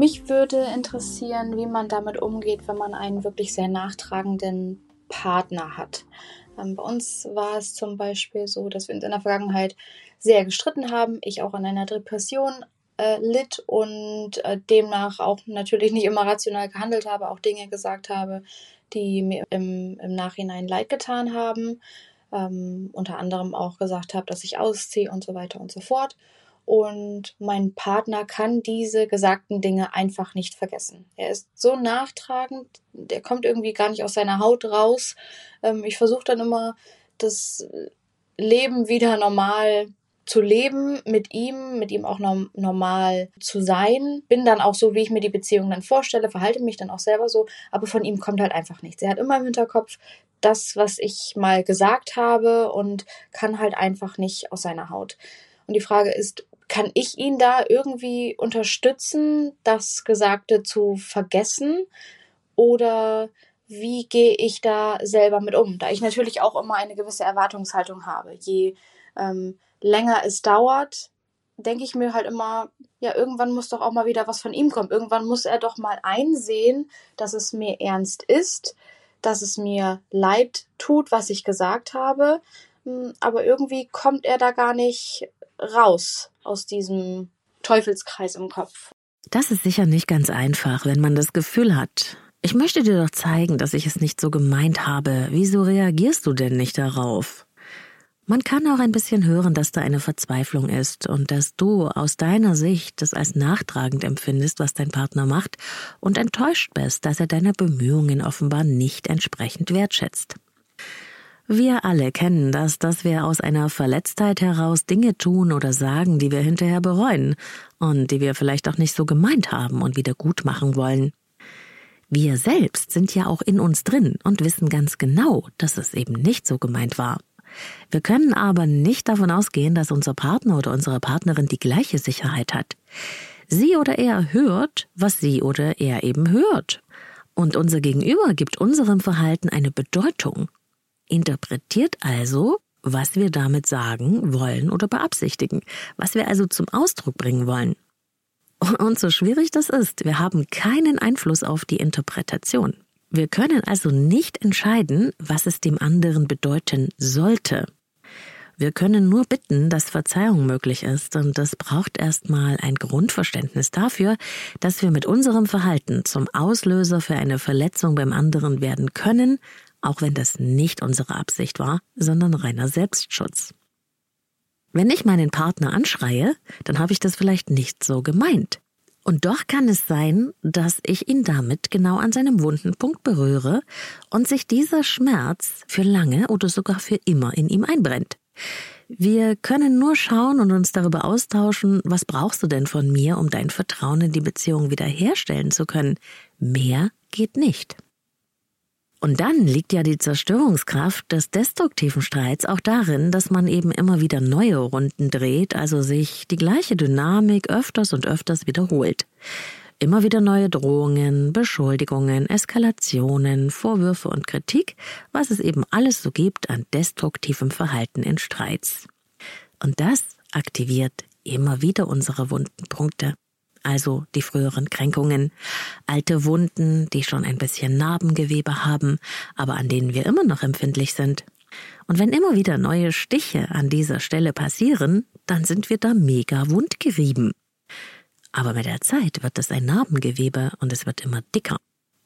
Mich 0.07 0.29
würde 0.29 0.65
interessieren, 0.73 1.57
wie 1.57 1.67
man 1.67 1.89
damit 1.89 2.23
umgeht, 2.23 2.69
wenn 2.69 2.77
man 2.77 2.95
einen 2.95 3.25
wirklich 3.25 3.53
sehr 3.53 3.67
nachtragenden 3.67 4.81
Partner 5.09 5.77
hat. 5.77 6.05
Ähm, 6.57 6.77
bei 6.77 6.83
uns 6.85 7.27
war 7.35 7.59
es 7.59 7.75
zum 7.75 7.97
Beispiel 7.97 8.47
so, 8.47 8.69
dass 8.69 8.87
wir 8.87 8.95
uns 8.95 9.03
in 9.03 9.11
der 9.11 9.21
Vergangenheit 9.21 9.75
sehr 10.21 10.45
gestritten 10.45 10.93
haben, 10.93 11.19
ich 11.23 11.43
auch 11.43 11.55
an 11.55 11.67
einer 11.67 11.87
Depression 11.87 12.53
äh, 12.99 13.19
litt 13.19 13.65
und 13.67 14.45
äh, 14.45 14.61
demnach 14.71 15.19
auch 15.19 15.41
natürlich 15.47 15.91
nicht 15.91 16.05
immer 16.05 16.25
rational 16.25 16.69
gehandelt 16.69 17.07
habe, 17.07 17.29
auch 17.29 17.41
Dinge 17.41 17.67
gesagt 17.67 18.09
habe, 18.09 18.45
die 18.93 19.23
mir 19.23 19.43
im, 19.51 19.99
im 19.99 20.15
Nachhinein 20.15 20.69
leid 20.69 20.89
getan 20.89 21.35
haben. 21.35 21.81
Ähm, 22.33 22.91
unter 22.93 23.19
anderem 23.19 23.57
auch 23.57 23.77
gesagt 23.79 24.15
habe, 24.15 24.27
dass 24.27 24.45
ich 24.45 24.57
ausziehe 24.57 25.11
und 25.11 25.25
so 25.25 25.35
weiter 25.35 25.61
und 25.61 25.73
so 25.73 25.81
fort 25.81 26.15
und 26.67 27.37
mein 27.39 27.75
Partner 27.75 28.27
kann 28.27 28.61
diese 28.61 29.07
gesagten 29.07 29.61
Dinge 29.61 29.95
einfach 29.95 30.35
nicht 30.35 30.57
vergessen. 30.57 31.09
Er 31.17 31.31
ist 31.31 31.49
so 31.55 31.77
nachtragend, 31.77 32.69
der 32.93 33.23
kommt 33.23 33.45
irgendwie 33.45 33.73
gar 33.73 33.89
nicht 33.89 34.03
aus 34.03 34.15
seiner 34.15 34.41
Haut 34.41 34.65
raus. 34.65 35.15
Ähm, 35.63 35.85
ich 35.85 35.97
versuche 35.97 36.25
dann 36.25 36.41
immer, 36.41 36.75
das 37.19 37.67
Leben 38.37 38.89
wieder 38.89 39.17
normal 39.17 39.87
zu 40.27 40.41
leben 40.41 41.01
mit 41.07 41.33
ihm, 41.33 41.79
mit 41.79 41.93
ihm 41.93 42.05
auch 42.05 42.19
normal 42.19 43.29
zu 43.41 43.61
sein. 43.61 44.23
Bin 44.29 44.45
dann 44.45 44.61
auch 44.61 44.75
so, 44.75 44.93
wie 44.93 45.03
ich 45.03 45.11
mir 45.11 45.21
die 45.21 45.31
Beziehung 45.31 45.71
dann 45.71 45.83
vorstelle, 45.83 46.29
verhalte 46.29 46.61
mich 46.61 46.77
dann 46.77 46.91
auch 46.91 46.99
selber 46.99 47.29
so, 47.29 47.47
aber 47.71 47.87
von 47.87 48.05
ihm 48.05 48.19
kommt 48.19 48.41
halt 48.41 48.53
einfach 48.53 48.83
nichts. 48.83 49.03
Er 49.03 49.11
hat 49.11 49.19
immer 49.19 49.37
im 49.37 49.45
Hinterkopf 49.45 49.99
das, 50.41 50.75
was 50.75 50.99
ich 50.99 51.35
mal 51.37 51.63
gesagt 51.63 52.17
habe 52.17 52.73
und 52.73 53.07
kann 53.31 53.61
halt 53.61 53.77
einfach 53.77 54.19
nicht 54.19 54.51
aus 54.51 54.63
seiner 54.63 54.91
Haut. 54.91 55.17
Und 55.69 55.75
die 55.75 55.81
Frage 55.81 56.13
ist, 56.13 56.45
kann 56.69 56.91
ich 56.95 57.19
ihn 57.19 57.39
da 57.39 57.65
irgendwie 57.69 58.37
unterstützen, 58.37 59.57
das 59.63 60.05
Gesagte 60.05 60.63
zu 60.63 60.97
vergessen? 60.97 61.87
Oder 62.57 63.29
wie 63.69 64.07
gehe 64.09 64.35
ich 64.35 64.61
da 64.61 64.99
selber 65.03 65.41
mit 65.41 65.55
um? 65.55 65.79
Da 65.79 65.91
ich 65.91 66.01
natürlich 66.01 66.41
auch 66.41 66.61
immer 66.61 66.75
eine 66.75 66.95
gewisse 66.95 67.25
Erwartungshaltung 67.25 68.07
habe. 68.07 68.35
Je 68.35 68.75
ähm, 69.17 69.59
länger 69.81 70.23
es 70.25 70.43
dauert, 70.43 71.11
denke 71.57 71.85
ich 71.85 71.95
mir 71.95 72.13
halt 72.13 72.27
immer, 72.27 72.71
ja, 73.01 73.15
irgendwann 73.15 73.53
muss 73.53 73.69
doch 73.69 73.81
auch 73.81 73.93
mal 73.93 74.07
wieder 74.07 74.27
was 74.27 74.41
von 74.41 74.53
ihm 74.53 74.71
kommen. 74.71 74.91
Irgendwann 74.91 75.25
muss 75.25 75.45
er 75.45 75.59
doch 75.59 75.79
mal 75.79 75.99
einsehen, 76.03 76.91
dass 77.17 77.33
es 77.33 77.53
mir 77.53 77.81
ernst 77.81 78.23
ist, 78.25 78.77
dass 79.23 79.43
es 79.43 79.57
mir 79.57 80.03
leid 80.11 80.67
tut, 80.79 81.11
was 81.11 81.31
ich 81.31 81.45
gesagt 81.45 81.95
habe. 81.95 82.41
Hm, 82.85 83.15
aber 83.21 83.45
irgendwie 83.45 83.89
kommt 83.91 84.25
er 84.25 84.39
da 84.39 84.53
gar 84.53 84.75
nicht 84.75 85.29
raus 85.59 86.31
aus 86.43 86.67
diesem 86.67 87.31
Teufelskreis 87.63 88.35
im 88.37 88.49
Kopf. 88.49 88.93
Das 89.31 89.51
ist 89.51 89.65
sicher 89.65 89.87
nicht 89.87 90.07
ganz 90.07 90.31
einfach, 90.31 90.87
wenn 90.87 91.01
man 91.01 91.15
das 91.15 91.33
Gefühl 91.33 91.77
hat, 91.77 92.17
ich 92.43 92.55
möchte 92.55 92.85
dir 92.85 93.03
doch 93.03 93.11
zeigen, 93.11 93.59
dass 93.59 93.75
ich 93.75 93.87
es 93.87 94.01
nicht 94.01 94.21
so 94.21 94.31
gemeint 94.31 94.87
habe. 94.87 95.27
Wieso 95.31 95.63
reagierst 95.63 96.27
du 96.27 96.33
denn 96.33 96.57
nicht 96.57 96.79
darauf? 96.79 97.45
Man 98.29 98.43
kann 98.43 98.67
auch 98.69 98.79
ein 98.79 98.93
bisschen 98.93 99.25
hören, 99.25 99.55
dass 99.55 99.73
da 99.73 99.81
eine 99.81 99.99
Verzweiflung 99.99 100.69
ist 100.69 101.09
und 101.09 101.31
dass 101.31 101.57
du 101.57 101.89
aus 101.89 102.17
deiner 102.17 102.55
Sicht 102.55 103.03
das 103.03 103.15
als 103.15 103.35
nachtragend 103.35 104.05
empfindest, 104.05 104.61
was 104.61 104.75
dein 104.75 104.91
Partner 104.91 105.27
macht 105.27 105.57
und 106.01 106.19
enttäuscht 106.19 106.71
bist, 106.75 107.05
dass 107.05 107.19
er 107.19 107.27
deine 107.27 107.53
Bemühungen 107.53 108.23
offenbar 108.23 108.63
nicht 108.63 109.09
entsprechend 109.09 109.73
wertschätzt. 109.73 110.37
Wir 111.49 111.85
alle 111.85 112.11
kennen 112.11 112.51
das, 112.51 112.81
dass 112.81 113.05
wir 113.05 113.25
aus 113.25 113.41
einer 113.41 113.71
Verletztheit 113.71 114.41
heraus 114.41 114.85
Dinge 114.85 115.17
tun 115.17 115.53
oder 115.53 115.73
sagen, 115.73 116.19
die 116.19 116.33
wir 116.33 116.41
hinterher 116.41 116.81
bereuen 116.81 117.37
und 117.79 118.11
die 118.11 118.21
wir 118.21 118.35
vielleicht 118.35 118.69
auch 118.69 118.79
nicht 118.79 118.95
so 118.95 119.07
gemeint 119.07 119.53
haben 119.53 119.81
und 119.83 119.97
wieder 119.97 120.15
gut 120.15 120.45
machen 120.45 120.75
wollen. 120.75 121.13
Wir 122.09 122.37
selbst 122.37 122.91
sind 122.91 123.15
ja 123.15 123.27
auch 123.27 123.43
in 123.43 123.61
uns 123.61 123.85
drin 123.85 124.17
und 124.25 124.45
wissen 124.45 124.69
ganz 124.69 124.99
genau, 124.99 125.47
dass 125.57 125.79
es 125.79 125.95
eben 125.95 126.15
nicht 126.15 126.49
so 126.49 126.59
gemeint 126.59 126.99
war. 126.99 127.19
Wir 127.93 128.01
können 128.01 128.35
aber 128.35 128.67
nicht 128.67 129.09
davon 129.09 129.31
ausgehen, 129.31 129.77
dass 129.77 129.93
unser 129.93 130.15
Partner 130.15 130.59
oder 130.59 130.73
unsere 130.73 130.99
Partnerin 130.99 131.47
die 131.47 131.61
gleiche 131.61 131.99
Sicherheit 131.99 132.55
hat. 132.55 132.77
Sie 133.47 133.77
oder 133.77 133.99
er 133.99 134.33
hört, 134.33 134.89
was 134.97 135.21
sie 135.21 135.43
oder 135.43 135.79
er 135.81 136.03
eben 136.03 136.29
hört. 136.31 136.83
Und 137.35 137.55
unser 137.55 137.81
Gegenüber 137.81 138.35
gibt 138.35 138.59
unserem 138.59 138.99
Verhalten 138.99 139.49
eine 139.49 139.71
Bedeutung, 139.71 140.49
interpretiert 141.09 141.97
also, 142.01 142.59
was 142.83 143.17
wir 143.17 143.31
damit 143.31 143.67
sagen, 143.67 144.33
wollen 144.33 144.71
oder 144.71 144.89
beabsichtigen, 144.89 145.61
was 145.97 146.15
wir 146.15 146.29
also 146.29 146.47
zum 146.47 146.69
Ausdruck 146.71 147.17
bringen 147.17 147.47
wollen. 147.47 147.75
Und 148.79 148.99
so 148.99 149.11
schwierig 149.11 149.51
das 149.51 149.69
ist, 149.69 150.05
wir 150.05 150.19
haben 150.19 150.47
keinen 150.51 150.99
Einfluss 150.99 151.43
auf 151.43 151.65
die 151.65 151.77
Interpretation. 151.77 152.75
Wir 153.11 153.29
können 153.29 153.63
also 153.65 153.91
nicht 153.91 154.43
entscheiden, 154.45 155.13
was 155.19 155.47
es 155.47 155.61
dem 155.61 155.79
anderen 155.79 156.27
bedeuten 156.27 156.89
sollte. 156.97 157.67
Wir 158.59 158.73
können 158.73 159.11
nur 159.11 159.25
bitten, 159.25 159.69
dass 159.69 159.91
Verzeihung 159.91 160.47
möglich 160.47 160.83
ist, 160.83 161.15
und 161.15 161.37
das 161.37 161.57
braucht 161.57 161.99
erstmal 161.99 162.57
ein 162.63 162.75
Grundverständnis 162.75 163.71
dafür, 163.71 164.17
dass 164.61 164.81
wir 164.81 164.91
mit 164.91 165.05
unserem 165.05 165.45
Verhalten 165.45 166.07
zum 166.07 166.27
Auslöser 166.33 167.03
für 167.03 167.17
eine 167.17 167.39
Verletzung 167.39 167.95
beim 167.95 168.15
anderen 168.15 168.63
werden 168.63 168.95
können, 168.95 169.39
auch 169.87 170.03
wenn 170.03 170.15
das 170.15 170.39
nicht 170.39 170.83
unsere 170.83 171.15
Absicht 171.15 171.59
war, 171.59 171.81
sondern 171.95 172.35
reiner 172.35 172.69
Selbstschutz. 172.69 173.55
Wenn 174.73 174.91
ich 174.91 175.05
meinen 175.05 175.31
Partner 175.31 175.73
anschreie, 175.73 176.35
dann 176.65 176.79
habe 176.79 176.93
ich 176.93 177.01
das 177.01 177.17
vielleicht 177.17 177.49
nicht 177.49 177.83
so 177.83 178.03
gemeint. 178.03 178.61
Und 179.05 179.25
doch 179.25 179.47
kann 179.47 179.69
es 179.69 179.87
sein, 179.87 180.33
dass 180.43 180.81
ich 180.85 181.09
ihn 181.09 181.23
damit 181.23 181.71
genau 181.71 181.97
an 181.97 182.11
seinem 182.11 182.43
wunden 182.43 182.75
Punkt 182.75 183.05
berühre 183.05 183.63
und 184.11 184.27
sich 184.27 184.49
dieser 184.49 184.83
Schmerz 184.83 185.63
für 185.69 185.83
lange 185.83 186.27
oder 186.27 186.49
sogar 186.49 186.81
für 186.81 186.99
immer 187.05 187.33
in 187.39 187.49
ihm 187.49 187.65
einbrennt. 187.65 188.19
Wir 188.89 189.37
können 189.37 189.79
nur 189.79 189.97
schauen 189.97 190.41
und 190.41 190.53
uns 190.53 190.73
darüber 190.73 191.05
austauschen, 191.05 191.81
was 191.85 192.05
brauchst 192.05 192.43
du 192.43 192.47
denn 192.47 192.67
von 192.67 192.91
mir, 192.91 193.19
um 193.19 193.31
dein 193.31 193.51
Vertrauen 193.51 194.01
in 194.01 194.13
die 194.13 194.21
Beziehung 194.21 194.71
wiederherstellen 194.71 195.53
zu 195.53 195.67
können. 195.67 195.99
Mehr 196.39 196.91
geht 197.11 197.37
nicht. 197.37 197.77
Und 199.01 199.21
dann 199.21 199.47
liegt 199.47 199.73
ja 199.73 199.83
die 199.83 199.99
Zerstörungskraft 199.99 201.13
des 201.13 201.31
destruktiven 201.31 202.01
Streits 202.01 202.47
auch 202.47 202.61
darin, 202.61 203.11
dass 203.11 203.31
man 203.31 203.47
eben 203.47 203.71
immer 203.71 204.01
wieder 204.01 204.21
neue 204.21 204.57
Runden 204.57 205.11
dreht, 205.11 205.55
also 205.55 205.83
sich 205.83 206.27
die 206.29 206.37
gleiche 206.37 206.77
Dynamik 206.77 207.51
öfters 207.51 207.93
und 207.93 208.07
öfters 208.07 208.47
wiederholt. 208.47 209.07
Immer 209.79 210.03
wieder 210.03 210.23
neue 210.23 210.49
Drohungen, 210.49 211.35
Beschuldigungen, 211.35 212.27
Eskalationen, 212.31 213.51
Vorwürfe 213.51 214.09
und 214.09 214.27
Kritik, 214.27 214.77
was 215.13 215.31
es 215.31 215.39
eben 215.39 215.65
alles 215.71 216.03
so 216.03 216.11
gibt 216.11 216.49
an 216.49 216.65
destruktivem 216.73 217.51
Verhalten 217.51 218.03
in 218.03 218.17
Streits. 218.17 218.87
Und 219.63 219.79
das 219.81 220.17
aktiviert 220.33 221.05
immer 221.25 221.61
wieder 221.61 221.89
unsere 221.89 222.31
wunden 222.31 222.65
Punkte 222.71 223.15
also 223.67 224.05
die 224.15 224.23
früheren 224.23 224.71
Kränkungen, 224.71 225.33
alte 225.87 226.25
Wunden, 226.25 226.89
die 226.93 227.03
schon 227.03 227.25
ein 227.25 227.37
bisschen 227.37 227.77
Narbengewebe 227.77 228.65
haben, 228.65 228.99
aber 229.35 229.55
an 229.55 229.69
denen 229.69 229.93
wir 229.93 230.07
immer 230.07 230.25
noch 230.25 230.43
empfindlich 230.43 230.95
sind. 230.95 231.25
Und 231.87 231.99
wenn 231.99 232.11
immer 232.11 232.35
wieder 232.35 232.59
neue 232.59 232.93
Stiche 232.93 233.51
an 233.51 233.69
dieser 233.69 234.01
Stelle 234.01 234.33
passieren, 234.33 235.07
dann 235.27 235.45
sind 235.45 235.69
wir 235.69 235.79
da 235.79 235.95
mega 235.95 236.49
wundgerieben. 236.49 237.33
Aber 238.33 238.55
mit 238.55 238.67
der 238.67 238.81
Zeit 238.81 239.23
wird 239.23 239.39
es 239.39 239.51
ein 239.51 239.65
Narbengewebe 239.65 240.53
und 240.61 240.73
es 240.73 240.87
wird 240.87 241.01
immer 241.01 241.23
dicker. 241.35 241.57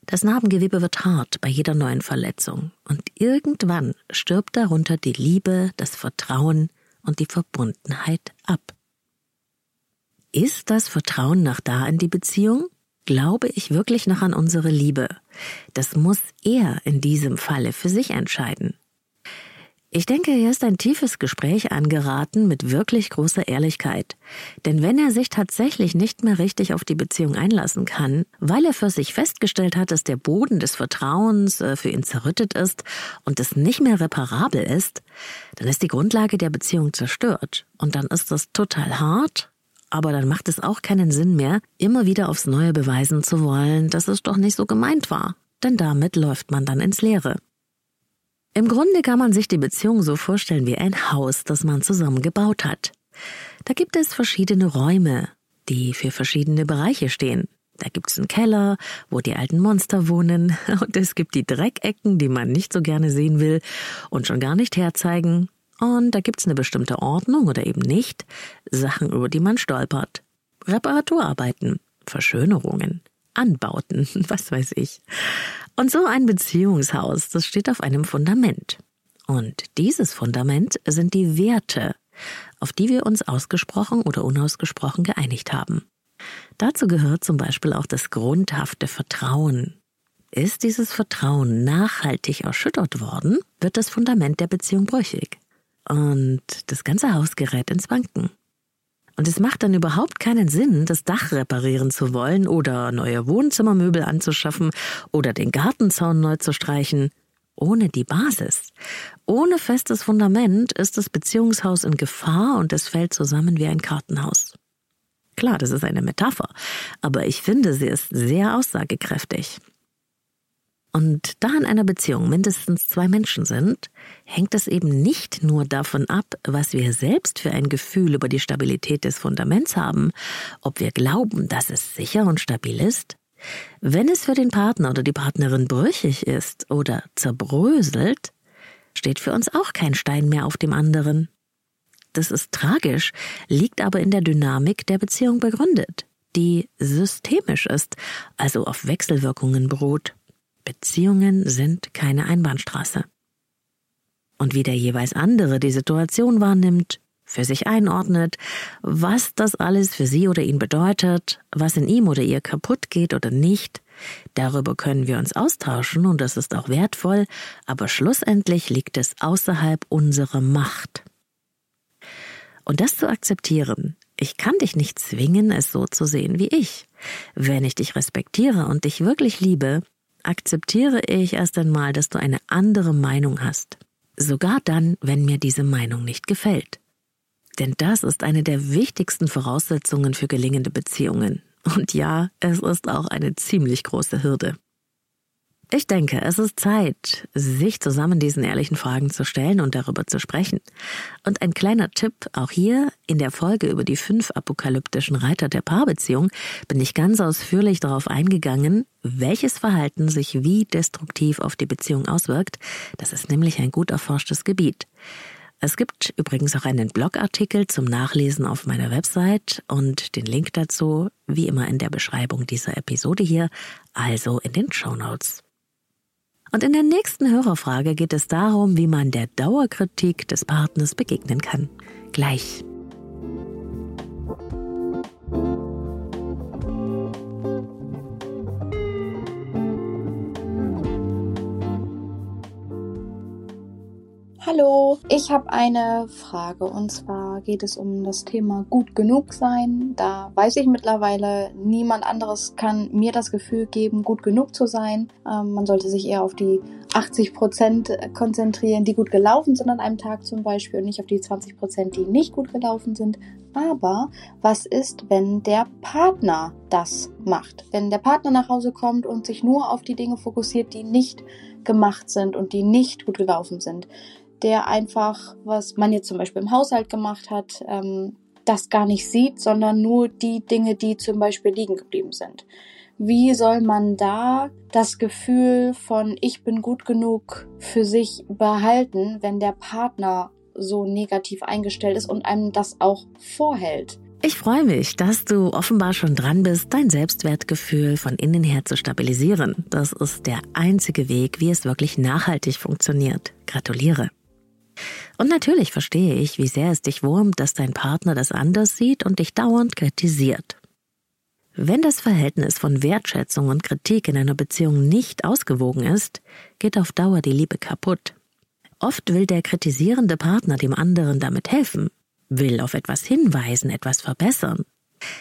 Das 0.07 0.25
Narbengewebe 0.25 0.81
wird 0.81 1.05
hart 1.05 1.41
bei 1.41 1.49
jeder 1.49 1.75
neuen 1.75 2.01
Verletzung 2.01 2.73
und 2.89 3.03
irgendwann 3.15 3.95
stirbt 4.11 4.57
darunter 4.57 4.97
die 4.97 5.13
Liebe, 5.13 5.73
das 5.77 5.95
Vertrauen 5.95 6.71
und 7.03 7.19
die 7.19 7.27
Verbundenheit 7.29 8.33
ab. 8.45 8.61
Ist 10.33 10.71
das 10.71 10.87
Vertrauen 10.87 11.43
noch 11.43 11.59
da 11.59 11.89
in 11.89 11.99
die 11.99 12.07
Beziehung? 12.07 12.69
Glaube 13.05 13.49
ich 13.49 13.73
wirklich 13.73 14.07
noch 14.07 14.23
an 14.23 14.33
unsere 14.33 14.71
Liebe? 14.71 15.09
Das 15.75 15.97
muss 15.97 16.21
er 16.45 16.81
in 16.85 17.01
diesem 17.01 17.37
Falle 17.37 17.73
für 17.73 17.89
sich 17.89 18.11
entscheiden. 18.11 18.75
Ich 19.91 20.07
denke, 20.07 20.31
hier 20.31 20.53
ist 20.53 20.63
ein 20.63 20.79
tiefes 20.79 21.19
Gespräch 21.19 21.73
angeraten 21.73 22.47
mit 22.47 22.71
wirklich 22.71 23.11
großer 23.11 23.49
Ehrlichkeit. 23.49 24.17
Denn 24.65 24.83
wenn 24.83 25.01
er 25.01 25.11
sich 25.11 25.31
tatsächlich 25.31 25.97
nicht 25.97 26.23
mehr 26.23 26.39
richtig 26.39 26.75
auf 26.75 26.85
die 26.85 26.95
Beziehung 26.95 27.35
einlassen 27.35 27.85
kann, 27.87 28.25
weil 28.39 28.65
er 28.67 28.73
für 28.73 28.89
sich 28.89 29.13
festgestellt 29.13 29.75
hat, 29.75 29.91
dass 29.91 30.05
der 30.05 30.17
Boden 30.17 30.61
des 30.61 30.77
Vertrauens 30.77 31.61
äh, 31.61 31.75
für 31.75 31.91
ihn 31.91 32.05
zerrüttet 32.05 32.55
ist 32.55 32.85
und 33.25 33.41
es 33.41 33.57
nicht 33.57 33.81
mehr 33.81 33.99
reparabel 33.99 34.63
ist, 34.63 35.03
dann 35.57 35.67
ist 35.67 35.83
die 35.83 35.89
Grundlage 35.89 36.39
der 36.39 36.51
Beziehung 36.51 36.93
zerstört. 36.93 37.67
Und 37.77 37.97
dann 37.97 38.07
ist 38.07 38.31
das 38.31 38.53
total 38.53 39.01
hart 39.01 39.51
aber 39.91 40.13
dann 40.13 40.29
macht 40.29 40.49
es 40.49 40.61
auch 40.61 40.83
keinen 40.83 41.11
Sinn 41.11 41.37
mehr, 41.37 41.61
immer 41.77 42.07
wieder 42.07 42.29
aufs 42.29 42.47
Neue 42.47 42.73
beweisen 42.73 43.23
zu 43.23 43.43
wollen, 43.43 43.91
dass 43.91 44.09
es 44.09 44.23
doch 44.23 44.37
nicht 44.37 44.57
so 44.57 44.67
gemeint 44.67 45.11
war. 45.11 45.37
Denn 45.63 45.77
damit 45.77 46.17
läuft 46.17 46.51
man 46.51 46.65
dann 46.65 46.81
ins 46.81 47.03
Leere. 47.03 47.37
Im 48.55 48.69
Grunde 48.69 49.03
kann 49.03 49.19
man 49.19 49.33
sich 49.33 49.47
die 49.47 49.59
Beziehung 49.59 50.03
so 50.03 50.17
vorstellen 50.17 50.67
wie 50.67 50.79
ein 50.79 51.13
Haus, 51.13 51.45
das 51.45 51.65
man 51.65 51.83
zusammen 51.83 52.23
gebaut 52.23 52.65
hat. 52.65 52.93
Da 53.65 53.75
gibt 53.75 53.97
es 53.97 54.15
verschiedene 54.15 54.67
Räume, 54.67 55.29
die 55.69 55.93
für 55.93 56.11
verschiedene 56.11 56.65
Bereiche 56.67 57.09
stehen. 57.09 57.49
Da 57.77 57.89
gibt's 57.93 58.19
einen 58.19 58.29
Keller, 58.29 58.77
wo 59.09 59.21
die 59.21 59.37
alten 59.37 59.59
Monster 59.59 60.09
wohnen, 60.09 60.57
und 60.81 60.97
es 60.97 61.15
gibt 61.15 61.35
die 61.35 61.47
Dreckecken, 61.47 62.19
die 62.19 62.29
man 62.29 62.51
nicht 62.51 62.73
so 62.73 62.83
gerne 62.83 63.11
sehen 63.11 63.41
will 63.41 63.61
und 64.11 64.27
schon 64.27 64.41
gar 64.41 64.57
nicht 64.57 64.77
herzeigen, 64.77 65.49
und 65.81 66.11
da 66.11 66.21
gibt's 66.21 66.47
eine 66.47 66.55
bestimmte 66.55 67.01
Ordnung 67.01 67.49
oder 67.49 67.67
eben 67.67 67.81
nicht, 67.81 68.27
Sachen, 68.71 69.11
über 69.11 69.29
die 69.29 69.41
man 69.41 69.57
stolpert. 69.57 70.23
Reparaturarbeiten, 70.67 71.81
Verschönerungen, 72.07 73.01
Anbauten, 73.35 74.07
was 74.29 74.53
weiß 74.53 74.73
ich. 74.77 75.01
Und 75.77 75.91
so 75.91 76.05
ein 76.05 76.27
Beziehungshaus, 76.27 77.31
das 77.31 77.47
steht 77.47 77.71
auf 77.71 77.81
einem 77.83 78.05
Fundament. 78.05 78.79
Und 79.27 79.65
dieses 79.79 80.13
Fundament 80.13 80.79
sind 80.87 81.15
die 81.15 81.39
Werte, 81.39 81.95
auf 82.59 82.73
die 82.73 82.89
wir 82.89 83.07
uns 83.07 83.23
ausgesprochen 83.23 84.03
oder 84.03 84.25
unausgesprochen 84.25 85.05
geeinigt 85.05 85.53
haben. 85.53 85.87
Dazu 86.59 86.89
gehört 86.89 87.25
zum 87.25 87.39
Beispiel 87.39 87.73
auch 87.73 87.87
das 87.87 88.11
grundhafte 88.11 88.87
Vertrauen. 88.87 89.81
Ist 90.31 90.63
dieses 90.63 90.93
Vertrauen 90.93 91.65
nachhaltig 91.65 92.43
erschüttert 92.43 93.01
worden, 93.01 93.39
wird 93.61 93.79
das 93.79 93.89
Fundament 93.89 94.41
der 94.41 94.47
Beziehung 94.47 94.85
brüchig 94.85 95.39
und 95.91 96.43
das 96.67 96.85
ganze 96.85 97.15
Haus 97.15 97.37
gerät 97.37 97.71
ins 97.71 97.91
Wanken. 97.91 98.31
Und 99.17 99.29
es 99.29 99.41
macht 99.41 99.63
dann 99.63 99.75
überhaupt 99.75 100.21
keinen 100.21 100.49
Sinn, 100.49 100.87
das 100.87 101.05
Dach 101.05 101.33
reparieren 101.33 101.91
zu 101.91 102.15
wollen 102.15 102.47
oder 102.47 102.93
neue 102.93 103.27
Wohnzimmermöbel 103.27 104.03
anzuschaffen 104.03 104.71
oder 105.13 105.33
den 105.33 105.51
Gartenzaun 105.51 106.21
neu 106.21 106.37
zu 106.37 106.53
streichen. 106.53 107.11
Ohne 107.57 107.91
die 107.91 108.05
Basis, 108.05 108.71
ohne 109.27 109.59
festes 109.59 110.03
Fundament 110.03 110.73
ist 110.73 110.97
das 110.97 111.11
Beziehungshaus 111.11 111.85
in 111.85 111.97
Gefahr 111.97 112.57
und 112.57 112.73
es 112.73 112.89
fällt 112.89 113.13
zusammen 113.13 113.59
wie 113.59 113.67
ein 113.67 113.83
Kartenhaus. 113.83 114.55
Klar, 115.37 115.59
das 115.59 115.71
ist 115.71 115.85
eine 115.85 116.01
Metapher, 116.01 116.49
aber 117.03 117.27
ich 117.27 117.43
finde, 117.43 117.75
sie 117.75 117.89
ist 117.89 118.09
sehr 118.11 118.57
aussagekräftig. 118.57 119.59
Und 120.93 121.35
da 121.41 121.51
in 121.57 121.65
einer 121.65 121.85
Beziehung 121.85 122.29
mindestens 122.29 122.89
zwei 122.89 123.07
Menschen 123.07 123.45
sind, 123.45 123.91
hängt 124.25 124.55
es 124.55 124.67
eben 124.67 125.03
nicht 125.03 125.43
nur 125.43 125.65
davon 125.65 126.09
ab, 126.09 126.35
was 126.45 126.73
wir 126.73 126.93
selbst 126.93 127.39
für 127.39 127.53
ein 127.53 127.69
Gefühl 127.69 128.15
über 128.15 128.29
die 128.29 128.41
Stabilität 128.41 129.05
des 129.05 129.19
Fundaments 129.19 129.77
haben, 129.77 130.11
ob 130.61 130.81
wir 130.81 130.91
glauben, 130.91 131.49
dass 131.49 131.71
es 131.71 131.95
sicher 131.95 132.27
und 132.27 132.41
stabil 132.41 132.81
ist. 132.81 133.17
Wenn 133.81 134.09
es 134.09 134.25
für 134.25 134.35
den 134.35 134.49
Partner 134.49 134.91
oder 134.91 135.03
die 135.03 135.13
Partnerin 135.13 135.69
brüchig 135.69 136.27
ist 136.27 136.71
oder 136.71 137.05
zerbröselt, 137.15 138.33
steht 138.95 139.21
für 139.21 139.33
uns 139.33 139.49
auch 139.55 139.73
kein 139.73 139.95
Stein 139.95 140.29
mehr 140.29 140.45
auf 140.45 140.57
dem 140.57 140.73
anderen. 140.73 141.29
Das 142.13 142.33
ist 142.33 142.51
tragisch, 142.51 143.13
liegt 143.49 143.81
aber 143.81 144.01
in 144.01 144.11
der 144.11 144.21
Dynamik 144.21 144.87
der 144.87 144.99
Beziehung 144.99 145.39
begründet, 145.39 146.07
die 146.35 146.69
systemisch 146.79 147.67
ist, 147.67 147.97
also 148.37 148.65
auf 148.65 148.87
Wechselwirkungen 148.87 149.69
beruht. 149.69 150.15
Beziehungen 150.65 151.49
sind 151.49 151.95
keine 151.95 152.27
Einbahnstraße. 152.27 153.05
und 154.39 154.55
wie 154.55 154.63
der 154.63 154.77
jeweils 154.77 155.13
andere 155.13 155.61
die 155.61 155.71
Situation 155.71 156.41
wahrnimmt, 156.41 157.01
für 157.25 157.45
sich 157.45 157.67
einordnet, 157.69 158.37
was 158.83 159.35
das 159.35 159.55
alles 159.55 159.95
für 159.95 160.07
sie 160.07 160.27
oder 160.29 160.43
ihn 160.43 160.59
bedeutet, 160.59 161.41
was 161.53 161.77
in 161.77 161.87
ihm 161.87 162.09
oder 162.09 162.23
ihr 162.23 162.41
kaputt 162.41 162.91
geht 162.91 163.15
oder 163.15 163.31
nicht. 163.31 163.83
Darüber 164.35 164.75
können 164.75 165.07
wir 165.07 165.19
uns 165.19 165.37
austauschen 165.37 166.07
und 166.07 166.21
das 166.21 166.37
ist 166.37 166.55
auch 166.57 166.69
wertvoll, 166.69 167.27
aber 167.67 167.87
schlussendlich 167.87 168.71
liegt 168.71 168.97
es 168.97 169.15
außerhalb 169.21 169.85
unserer 169.91 170.41
Macht. 170.41 171.05
Und 172.65 172.81
das 172.81 172.97
zu 172.97 173.09
akzeptieren, 173.09 173.97
ich 174.19 174.37
kann 174.37 174.55
dich 174.61 174.75
nicht 174.75 174.99
zwingen, 174.99 175.53
es 175.53 175.71
so 175.71 175.87
zu 175.87 176.07
sehen 176.07 176.39
wie 176.39 176.49
ich. 176.49 176.87
Wenn 177.35 177.65
ich 177.65 177.75
dich 177.75 177.95
respektiere 177.95 178.67
und 178.67 178.85
dich 178.85 179.03
wirklich 179.03 179.41
liebe, 179.41 179.83
akzeptiere 180.25 181.01
ich 181.07 181.35
erst 181.35 181.59
einmal, 181.59 181.93
dass 181.93 182.09
du 182.09 182.19
eine 182.19 182.39
andere 182.47 182.95
Meinung 182.95 183.41
hast. 183.43 183.79
Sogar 184.17 184.59
dann, 184.65 184.97
wenn 185.01 185.25
mir 185.25 185.39
diese 185.39 185.65
Meinung 185.65 186.05
nicht 186.05 186.27
gefällt. 186.27 186.81
Denn 187.59 187.75
das 187.77 188.03
ist 188.03 188.23
eine 188.23 188.43
der 188.43 188.71
wichtigsten 188.71 189.29
Voraussetzungen 189.29 190.15
für 190.15 190.29
gelingende 190.29 190.71
Beziehungen. 190.71 191.43
Und 191.77 191.95
ja, 191.95 192.31
es 192.41 192.61
ist 192.61 192.89
auch 192.89 193.07
eine 193.07 193.35
ziemlich 193.35 193.83
große 193.83 194.23
Hürde. 194.23 194.57
Ich 195.73 195.87
denke, 195.87 196.21
es 196.21 196.41
ist 196.41 196.59
Zeit, 196.59 197.29
sich 197.33 197.79
zusammen 197.79 198.19
diesen 198.19 198.43
ehrlichen 198.43 198.77
Fragen 198.77 199.09
zu 199.09 199.25
stellen 199.25 199.61
und 199.61 199.77
darüber 199.77 200.05
zu 200.05 200.19
sprechen. 200.19 200.59
Und 201.25 201.43
ein 201.43 201.55
kleiner 201.55 201.93
Tipp, 201.93 202.27
auch 202.33 202.51
hier 202.51 202.93
in 203.07 203.19
der 203.19 203.31
Folge 203.31 203.69
über 203.69 203.85
die 203.85 203.97
fünf 203.97 204.33
apokalyptischen 204.33 205.15
Reiter 205.15 205.49
der 205.49 205.63
Paarbeziehung 205.63 206.29
bin 206.67 206.81
ich 206.81 206.93
ganz 206.93 207.21
ausführlich 207.21 207.79
darauf 207.79 208.09
eingegangen, 208.09 208.85
welches 209.05 209.59
Verhalten 209.59 210.09
sich 210.09 210.43
wie 210.43 210.65
destruktiv 210.65 211.39
auf 211.39 211.55
die 211.55 211.67
Beziehung 211.67 212.09
auswirkt. 212.09 212.59
Das 212.99 213.13
ist 213.13 213.31
nämlich 213.31 213.61
ein 213.61 213.71
gut 213.71 213.93
erforschtes 213.93 214.43
Gebiet. 214.43 214.89
Es 215.61 215.77
gibt 215.77 216.13
übrigens 216.17 216.57
auch 216.57 216.65
einen 216.65 216.89
Blogartikel 216.89 217.69
zum 217.69 217.85
Nachlesen 217.85 218.45
auf 218.45 218.67
meiner 218.67 218.91
Website 218.91 219.63
und 219.69 220.17
den 220.17 220.25
Link 220.25 220.53
dazu 220.55 221.11
wie 221.29 221.47
immer 221.47 221.69
in 221.69 221.79
der 221.79 221.91
Beschreibung 221.91 222.47
dieser 222.47 222.77
Episode 222.77 223.23
hier, 223.23 223.51
also 223.93 224.41
in 224.41 224.53
den 224.53 224.73
Show 224.73 224.97
Notes. 224.97 225.45
Und 226.53 226.65
in 226.65 226.73
der 226.73 226.83
nächsten 226.83 227.31
Hörerfrage 227.31 227.95
geht 227.95 228.13
es 228.13 228.27
darum, 228.27 228.77
wie 228.77 228.89
man 228.89 229.11
der 229.11 229.29
Dauerkritik 229.29 230.27
des 230.29 230.45
Partners 230.45 230.95
begegnen 230.95 231.41
kann. 231.41 231.69
Gleich. 232.13 232.65
Hallo, 244.47 244.97
ich 245.11 245.31
habe 245.31 245.53
eine 245.53 246.09
Frage 246.09 246.65
und 246.65 246.91
zwar 246.91 247.43
geht 247.43 247.63
es 247.63 247.77
um 247.77 248.05
das 248.05 248.25
Thema 248.25 248.65
gut 248.71 248.97
genug 248.97 249.35
sein. 249.35 249.93
Da 249.97 250.33
weiß 250.35 250.57
ich 250.57 250.67
mittlerweile, 250.67 251.51
niemand 251.63 252.07
anderes 252.07 252.57
kann 252.57 252.89
mir 252.91 253.13
das 253.13 253.31
Gefühl 253.31 253.67
geben, 253.67 254.03
gut 254.03 254.23
genug 254.23 254.55
zu 254.55 254.67
sein. 254.67 255.13
Ähm, 255.31 255.53
man 255.53 255.67
sollte 255.67 255.91
sich 255.91 256.09
eher 256.09 256.23
auf 256.23 256.35
die 256.35 256.59
80 256.95 257.35
Prozent 257.35 257.91
konzentrieren, 258.15 258.87
die 258.87 258.95
gut 258.95 259.11
gelaufen 259.11 259.57
sind 259.57 259.69
an 259.69 259.79
einem 259.79 259.99
Tag 259.99 260.25
zum 260.25 260.43
Beispiel 260.43 260.81
und 260.81 260.87
nicht 260.87 261.01
auf 261.01 261.07
die 261.07 261.21
20 261.21 261.59
Prozent, 261.59 261.97
die 261.97 262.07
nicht 262.07 262.33
gut 262.33 262.51
gelaufen 262.51 262.95
sind. 262.95 263.19
Aber 263.53 264.11
was 264.41 264.65
ist, 264.65 265.11
wenn 265.11 265.43
der 265.43 265.67
Partner 265.83 266.55
das 266.71 267.11
macht? 267.27 267.67
Wenn 267.73 267.91
der 267.91 267.99
Partner 267.99 268.31
nach 268.31 268.49
Hause 268.49 268.73
kommt 268.73 269.05
und 269.05 269.27
sich 269.27 269.45
nur 269.45 269.71
auf 269.71 269.83
die 269.83 269.97
Dinge 269.97 270.17
fokussiert, 270.17 270.73
die 270.73 270.85
nicht 270.85 271.23
gemacht 271.65 272.09
sind 272.09 272.37
und 272.37 272.55
die 272.55 272.63
nicht 272.63 273.05
gut 273.05 273.19
gelaufen 273.19 273.61
sind 273.61 273.87
der 274.43 274.67
einfach, 274.69 275.37
was 275.45 275.77
man 275.77 275.93
jetzt 275.93 276.09
zum 276.09 276.19
Beispiel 276.19 276.43
im 276.43 276.51
Haushalt 276.51 276.89
gemacht 276.89 277.31
hat, 277.31 277.63
ähm, 277.67 278.17
das 278.45 278.69
gar 278.69 278.87
nicht 278.87 279.09
sieht, 279.09 279.41
sondern 279.41 279.81
nur 279.83 280.09
die 280.09 280.45
Dinge, 280.45 280.75
die 280.75 280.97
zum 280.97 281.19
Beispiel 281.19 281.53
liegen 281.53 281.77
geblieben 281.77 282.13
sind. 282.13 282.47
Wie 282.99 283.35
soll 283.35 283.63
man 283.63 283.97
da 283.97 284.51
das 284.73 284.99
Gefühl 284.99 285.73
von 285.75 286.17
ich 286.21 286.45
bin 286.45 286.61
gut 286.61 286.85
genug 286.85 287.49
für 287.59 287.85
sich 287.85 288.25
behalten, 288.29 289.19
wenn 289.23 289.41
der 289.41 289.53
Partner 289.53 290.31
so 290.55 290.85
negativ 290.85 291.43
eingestellt 291.43 291.97
ist 291.97 292.11
und 292.11 292.27
einem 292.27 292.53
das 292.53 292.77
auch 292.79 293.07
vorhält? 293.19 293.99
Ich 294.23 294.37
freue 294.37 294.65
mich, 294.65 294.97
dass 294.97 295.25
du 295.25 295.51
offenbar 295.51 295.95
schon 295.95 296.15
dran 296.15 296.43
bist, 296.43 296.75
dein 296.75 296.91
Selbstwertgefühl 296.91 297.97
von 297.97 298.17
innen 298.17 298.45
her 298.45 298.67
zu 298.67 298.77
stabilisieren. 298.77 299.65
Das 299.71 299.93
ist 299.93 300.27
der 300.27 300.41
einzige 300.53 301.09
Weg, 301.09 301.41
wie 301.41 301.51
es 301.51 301.65
wirklich 301.65 301.97
nachhaltig 301.97 302.57
funktioniert. 302.57 303.33
Gratuliere. 303.47 304.11
Und 305.19 305.29
natürlich 305.29 305.73
verstehe 305.73 306.15
ich, 306.15 306.39
wie 306.39 306.49
sehr 306.49 306.71
es 306.71 306.83
dich 306.83 307.03
wurmt, 307.03 307.41
dass 307.41 307.55
dein 307.55 307.73
Partner 307.73 308.15
das 308.15 308.33
anders 308.33 308.77
sieht 308.77 309.05
und 309.05 309.19
dich 309.19 309.35
dauernd 309.35 309.77
kritisiert. 309.77 310.57
Wenn 311.55 311.83
das 311.83 312.01
Verhältnis 312.01 312.59
von 312.59 312.83
Wertschätzung 312.83 313.49
und 313.49 313.63
Kritik 313.63 314.09
in 314.09 314.17
einer 314.17 314.35
Beziehung 314.35 314.89
nicht 314.89 315.25
ausgewogen 315.25 315.85
ist, 315.85 316.23
geht 316.59 316.79
auf 316.79 316.93
Dauer 316.93 317.23
die 317.23 317.33
Liebe 317.33 317.59
kaputt. 317.59 318.15
Oft 318.79 319.13
will 319.13 319.27
der 319.27 319.43
kritisierende 319.43 320.17
Partner 320.17 320.57
dem 320.57 320.73
anderen 320.73 321.21
damit 321.21 321.51
helfen, 321.51 321.91
will 322.29 322.61
auf 322.61 322.75
etwas 322.75 323.05
hinweisen, 323.05 323.69
etwas 323.69 324.01
verbessern. 324.01 324.65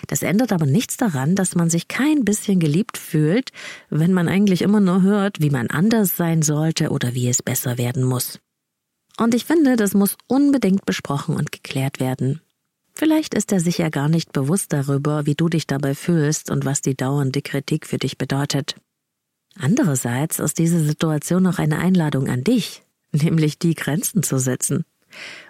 Das 0.07 0.23
ändert 0.23 0.51
aber 0.51 0.65
nichts 0.65 0.97
daran, 0.97 1.35
dass 1.35 1.55
man 1.55 1.69
sich 1.69 1.87
kein 1.87 2.25
bisschen 2.25 2.59
geliebt 2.59 2.97
fühlt, 2.97 3.51
wenn 3.89 4.13
man 4.13 4.27
eigentlich 4.27 4.61
immer 4.61 4.79
nur 4.79 5.01
hört, 5.01 5.41
wie 5.41 5.49
man 5.49 5.67
anders 5.67 6.15
sein 6.15 6.41
sollte 6.41 6.89
oder 6.89 7.15
wie 7.15 7.27
es 7.27 7.41
besser 7.41 7.77
werden 7.77 8.03
muss. 8.03 8.39
Und 9.19 9.35
ich 9.35 9.43
finde, 9.43 9.75
das 9.75 9.93
muss 9.93 10.15
unbedingt 10.27 10.85
besprochen 10.85 11.35
und 11.35 11.51
geklärt 11.51 11.99
werden. 11.99 12.39
Vielleicht 12.93 13.33
ist 13.33 13.51
er 13.51 13.59
sich 13.59 13.77
ja 13.77 13.89
gar 13.89 14.07
nicht 14.07 14.31
bewusst 14.31 14.71
darüber, 14.71 15.25
wie 15.25 15.35
du 15.35 15.49
dich 15.49 15.67
dabei 15.67 15.93
fühlst 15.93 16.49
und 16.49 16.63
was 16.63 16.81
die 16.81 16.95
dauernde 16.95 17.41
Kritik 17.41 17.85
für 17.85 17.97
dich 17.97 18.17
bedeutet. 18.17 18.75
Andererseits 19.59 20.39
ist 20.39 20.57
diese 20.57 20.79
Situation 20.79 21.45
auch 21.47 21.59
eine 21.59 21.79
Einladung 21.79 22.29
an 22.29 22.45
dich, 22.45 22.83
nämlich 23.11 23.59
die 23.59 23.75
Grenzen 23.75 24.23
zu 24.23 24.39
setzen. 24.39 24.85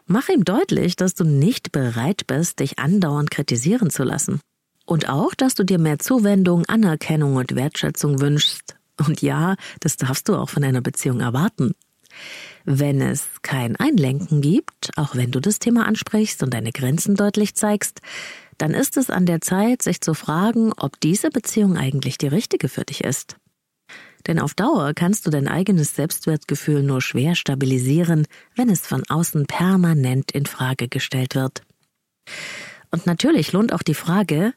Mach 0.08 0.29
ihm 0.29 0.45
deutlich, 0.45 0.95
dass 0.95 1.13
du 1.13 1.23
nicht 1.23 1.71
bereit 1.71 2.25
bist, 2.25 2.62
dich 2.62 2.79
andauernd 2.79 3.29
kritisieren 3.29 3.91
zu 3.91 4.03
lassen. 4.03 4.39
Und 4.86 5.10
auch, 5.10 5.36
dass 5.36 5.53
du 5.53 5.63
dir 5.63 5.77
mehr 5.77 5.99
Zuwendung, 5.99 6.65
Anerkennung 6.65 7.36
und 7.36 7.53
Wertschätzung 7.53 8.19
wünschst. 8.19 8.77
Und 8.97 9.21
ja, 9.21 9.58
das 9.79 9.97
darfst 9.97 10.27
du 10.27 10.36
auch 10.36 10.49
von 10.49 10.63
einer 10.63 10.82
Beziehung 10.82 11.19
erwarten. 11.19 11.75
Wenn 12.65 13.02
es 13.02 13.28
kein 13.41 13.76
Einlenken 13.76 14.41
gibt, 14.41 14.91
auch 14.98 15.15
wenn 15.15 15.32
du 15.32 15.39
das 15.39 15.60
Thema 15.60 15.86
ansprichst 15.86 16.43
und 16.43 16.54
deine 16.54 16.72
Grenzen 16.72 17.15
deutlich 17.15 17.56
zeigst, 17.56 18.02
dann 18.58 18.74
ist 18.74 18.98
es 18.98 19.10
an 19.10 19.26
der 19.26 19.41
Zeit, 19.41 19.82
sich 19.82 20.02
zu 20.02 20.13
fragen, 20.13 20.74
ob 20.76 21.00
diese 21.00 21.30
Beziehung 21.30 21.78
eigentlich 21.78 22.17
die 22.17 22.28
richtige 22.28 22.69
für 22.69 22.84
dich 22.84 23.04
ist. 23.04 23.38
Denn 24.28 24.39
auf 24.39 24.54
Dauer 24.54 24.93
kannst 24.93 25.26
du 25.26 25.30
dein 25.30 25.48
eigenes 25.48 25.95
Selbstwertgefühl 25.95 26.84
nur 26.84 27.02
schwer 27.02 27.36
stabilisieren, 27.36 28.28
wenn 28.56 28.69
es 28.69 28.86
von 28.86 29.04
außen 29.08 29.45
permanent 29.45 30.32
in 30.32 30.45
Frage 30.45 30.89
gestellt 30.89 31.36
wird. 31.36 31.63
Und 32.91 33.06
natürlich 33.06 33.54
lohnt 33.54 33.72
auch 33.74 33.84
die 33.84 33.93
Frage, 33.93 34.54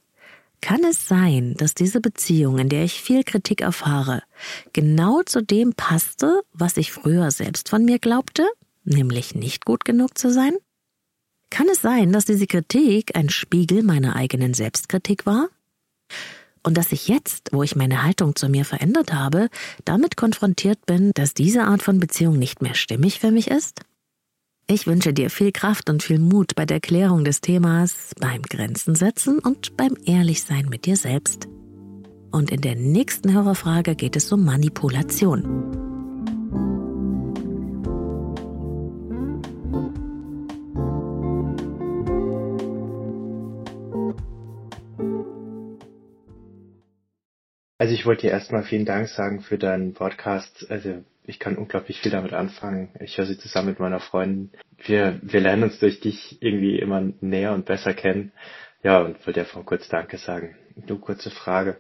kann 0.63 0.85
es 0.85 1.07
sein, 1.07 1.55
dass 1.59 1.75
diese 1.75 2.01
Beziehung, 2.01 2.59
in 2.59 2.71
der 2.71 2.85
ich 2.85 3.03
viel 3.03 3.25
Kritik 3.25 3.61
erfahre, 3.61 4.23
genau 4.73 5.23
zu 5.23 5.43
dem 5.43 5.75
passte, 5.75 6.43
was 6.55 6.79
ich 6.79 6.93
früher 6.93 7.31
selbst 7.31 7.69
von 7.69 7.85
mir 7.85 7.99
glaubte, 7.99 8.47
nämlich 8.85 9.35
nicht 9.35 9.67
gut 9.67 9.85
genug 9.85 10.17
zu 10.17 10.33
sein? 10.33 10.55
Kann 11.51 11.69
es 11.69 11.83
sein, 11.83 12.13
dass 12.13 12.25
diese 12.25 12.47
Kritik 12.47 13.15
ein 13.15 13.29
Spiegel 13.29 13.83
meiner 13.83 14.17
eigenen 14.17 14.55
Selbstkritik 14.55 15.27
war? 15.27 15.49
Und 16.63 16.79
dass 16.79 16.93
ich 16.93 17.09
jetzt, 17.09 17.51
wo 17.53 17.63
ich 17.63 17.77
meine 17.77 18.05
Haltung 18.05 18.37
zu 18.37 18.49
mir 18.49 18.65
verändert 18.65 19.13
habe, 19.13 19.51
damit 19.85 20.17
konfrontiert 20.17 20.87
bin, 20.87 21.11
dass 21.15 21.35
diese 21.35 21.65
Art 21.65 21.83
von 21.83 21.99
Beziehung 21.99 22.39
nicht 22.39 22.63
mehr 22.63 22.75
stimmig 22.75 23.19
für 23.19 23.33
mich 23.33 23.49
ist? 23.49 23.81
Ich 24.69 24.87
wünsche 24.87 25.13
dir 25.13 25.29
viel 25.29 25.53
Kraft 25.53 25.91
und 25.91 26.03
viel 26.03 26.19
Mut 26.19 26.55
bei 26.55 26.65
der 26.65 26.81
Klärung 26.81 27.25
des 27.25 27.41
Themas, 27.41 28.13
beim 28.21 28.43
Grenzen 28.43 28.95
setzen 28.95 29.39
und 29.39 29.77
beim 29.77 29.97
Ehrlichsein 30.07 30.67
mit 30.69 30.87
dir 30.87 30.97
selbst. 30.97 31.49
Und 32.31 32.51
in 32.51 32.61
der 32.61 32.77
nächsten 32.77 33.33
Hörerfrage 33.33 33.95
geht 33.95 34.17
es 34.17 34.33
um 34.33 34.45
Manipulation. 34.45 35.83
Also 47.79 47.95
ich 47.95 48.07
wollte 48.07 48.29
dir 48.29 48.31
erstmal 48.31 48.63
vielen 48.63 48.87
Dank 48.87 49.09
sagen 49.09 49.41
für 49.41 49.59
deinen 49.59 49.93
Podcast. 49.93 50.71
Also 50.71 51.03
ich 51.25 51.39
kann 51.39 51.57
unglaublich 51.57 52.01
viel 52.01 52.11
damit 52.11 52.33
anfangen. 52.33 52.91
Ich 53.01 53.17
höre 53.17 53.27
sie 53.27 53.39
zusammen 53.39 53.69
mit 53.69 53.81
meiner 53.81 54.01
Freundin. 54.01 54.51
Wir, 54.85 55.21
wir 55.23 55.41
lernen 55.41 55.65
uns 55.65 55.79
durch 55.79 56.01
dich 56.01 56.43
irgendwie 56.43 56.79
immer 56.79 57.01
näher 57.21 57.53
und 57.53 57.65
besser 57.65 57.95
kennen. 57.95 58.33
Ja, 58.83 59.01
und 59.01 59.25
wollte 59.27 59.41
einfach 59.41 59.65
kurz 59.65 59.89
Danke 59.89 60.19
sagen. 60.19 60.57
Nur 60.89 61.01
kurze 61.01 61.31
Frage. 61.31 61.77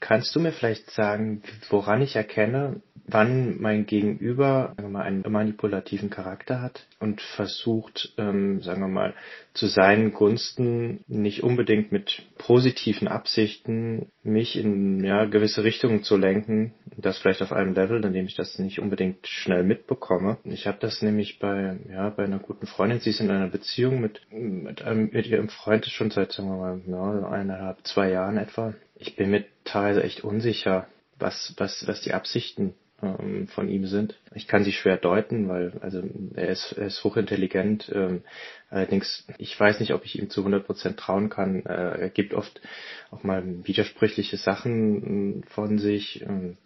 Kannst 0.00 0.34
du 0.36 0.40
mir 0.40 0.52
vielleicht 0.52 0.90
sagen, 0.92 1.42
woran 1.70 2.02
ich 2.02 2.14
erkenne, 2.14 2.80
wann 3.08 3.60
mein 3.60 3.86
Gegenüber 3.86 4.74
sagen 4.76 4.88
wir 4.88 4.98
mal, 4.98 5.02
einen 5.02 5.24
manipulativen 5.26 6.10
Charakter 6.10 6.60
hat 6.62 6.86
und 7.00 7.20
versucht, 7.20 8.14
ähm, 8.16 8.62
sagen 8.62 8.80
wir 8.80 8.88
mal, 8.88 9.14
zu 9.58 9.66
seinen 9.66 10.12
Gunsten 10.12 11.04
nicht 11.08 11.42
unbedingt 11.42 11.90
mit 11.90 12.22
positiven 12.38 13.08
Absichten 13.08 14.10
mich 14.22 14.56
in 14.56 15.02
ja, 15.04 15.24
gewisse 15.24 15.64
Richtungen 15.64 16.04
zu 16.04 16.16
lenken, 16.16 16.72
das 16.96 17.18
vielleicht 17.18 17.42
auf 17.42 17.52
einem 17.52 17.74
Level, 17.74 18.04
in 18.04 18.12
dem 18.12 18.26
ich 18.26 18.36
das 18.36 18.58
nicht 18.58 18.80
unbedingt 18.80 19.26
schnell 19.26 19.64
mitbekomme. 19.64 20.38
Ich 20.44 20.66
habe 20.66 20.78
das 20.80 21.02
nämlich 21.02 21.40
bei 21.40 21.76
ja 21.90 22.08
bei 22.10 22.24
einer 22.24 22.38
guten 22.38 22.66
Freundin, 22.66 23.00
sie 23.00 23.10
ist 23.10 23.20
in 23.20 23.30
einer 23.30 23.48
Beziehung 23.48 24.00
mit 24.00 24.20
mit, 24.30 24.82
einem, 24.82 25.10
mit 25.12 25.26
ihrem 25.26 25.48
Freund 25.48 25.84
schon 25.86 26.10
seit 26.10 26.32
sagen 26.32 26.48
wir 26.48 26.56
mal 26.56 26.80
ja, 26.86 27.28
eineinhalb 27.28 27.84
zwei 27.84 28.10
Jahren 28.10 28.36
etwa. 28.36 28.74
Ich 28.94 29.16
bin 29.16 29.30
mir 29.30 29.44
teilweise 29.64 30.04
echt 30.04 30.22
unsicher, 30.22 30.86
was 31.18 31.54
was 31.56 31.86
was 31.86 32.00
die 32.02 32.14
Absichten 32.14 32.74
ähm, 33.02 33.46
von 33.48 33.68
ihm 33.68 33.86
sind. 33.86 34.18
Ich 34.34 34.48
kann 34.48 34.64
sie 34.64 34.72
schwer 34.72 34.96
deuten, 34.96 35.48
weil 35.48 35.72
also 35.80 36.02
er 36.34 36.48
ist, 36.48 36.72
er 36.72 36.86
ist 36.86 37.02
hochintelligent. 37.04 37.90
Ähm, 37.94 38.22
allerdings, 38.70 39.26
ich 39.38 39.58
weiß 39.58 39.80
nicht, 39.80 39.92
ob 39.92 40.04
ich 40.04 40.18
ihm 40.18 40.30
zu 40.30 40.44
100% 40.46 40.96
trauen 40.96 41.28
kann. 41.28 41.64
Äh, 41.64 42.00
er 42.00 42.10
gibt 42.10 42.34
oft 42.34 42.60
auch 43.10 43.22
mal 43.22 43.42
widersprüchliche 43.66 44.36
Sachen 44.36 45.42
äh, 45.42 45.46
von 45.46 45.78
sich, 45.78 46.22
äh, 46.22 46.56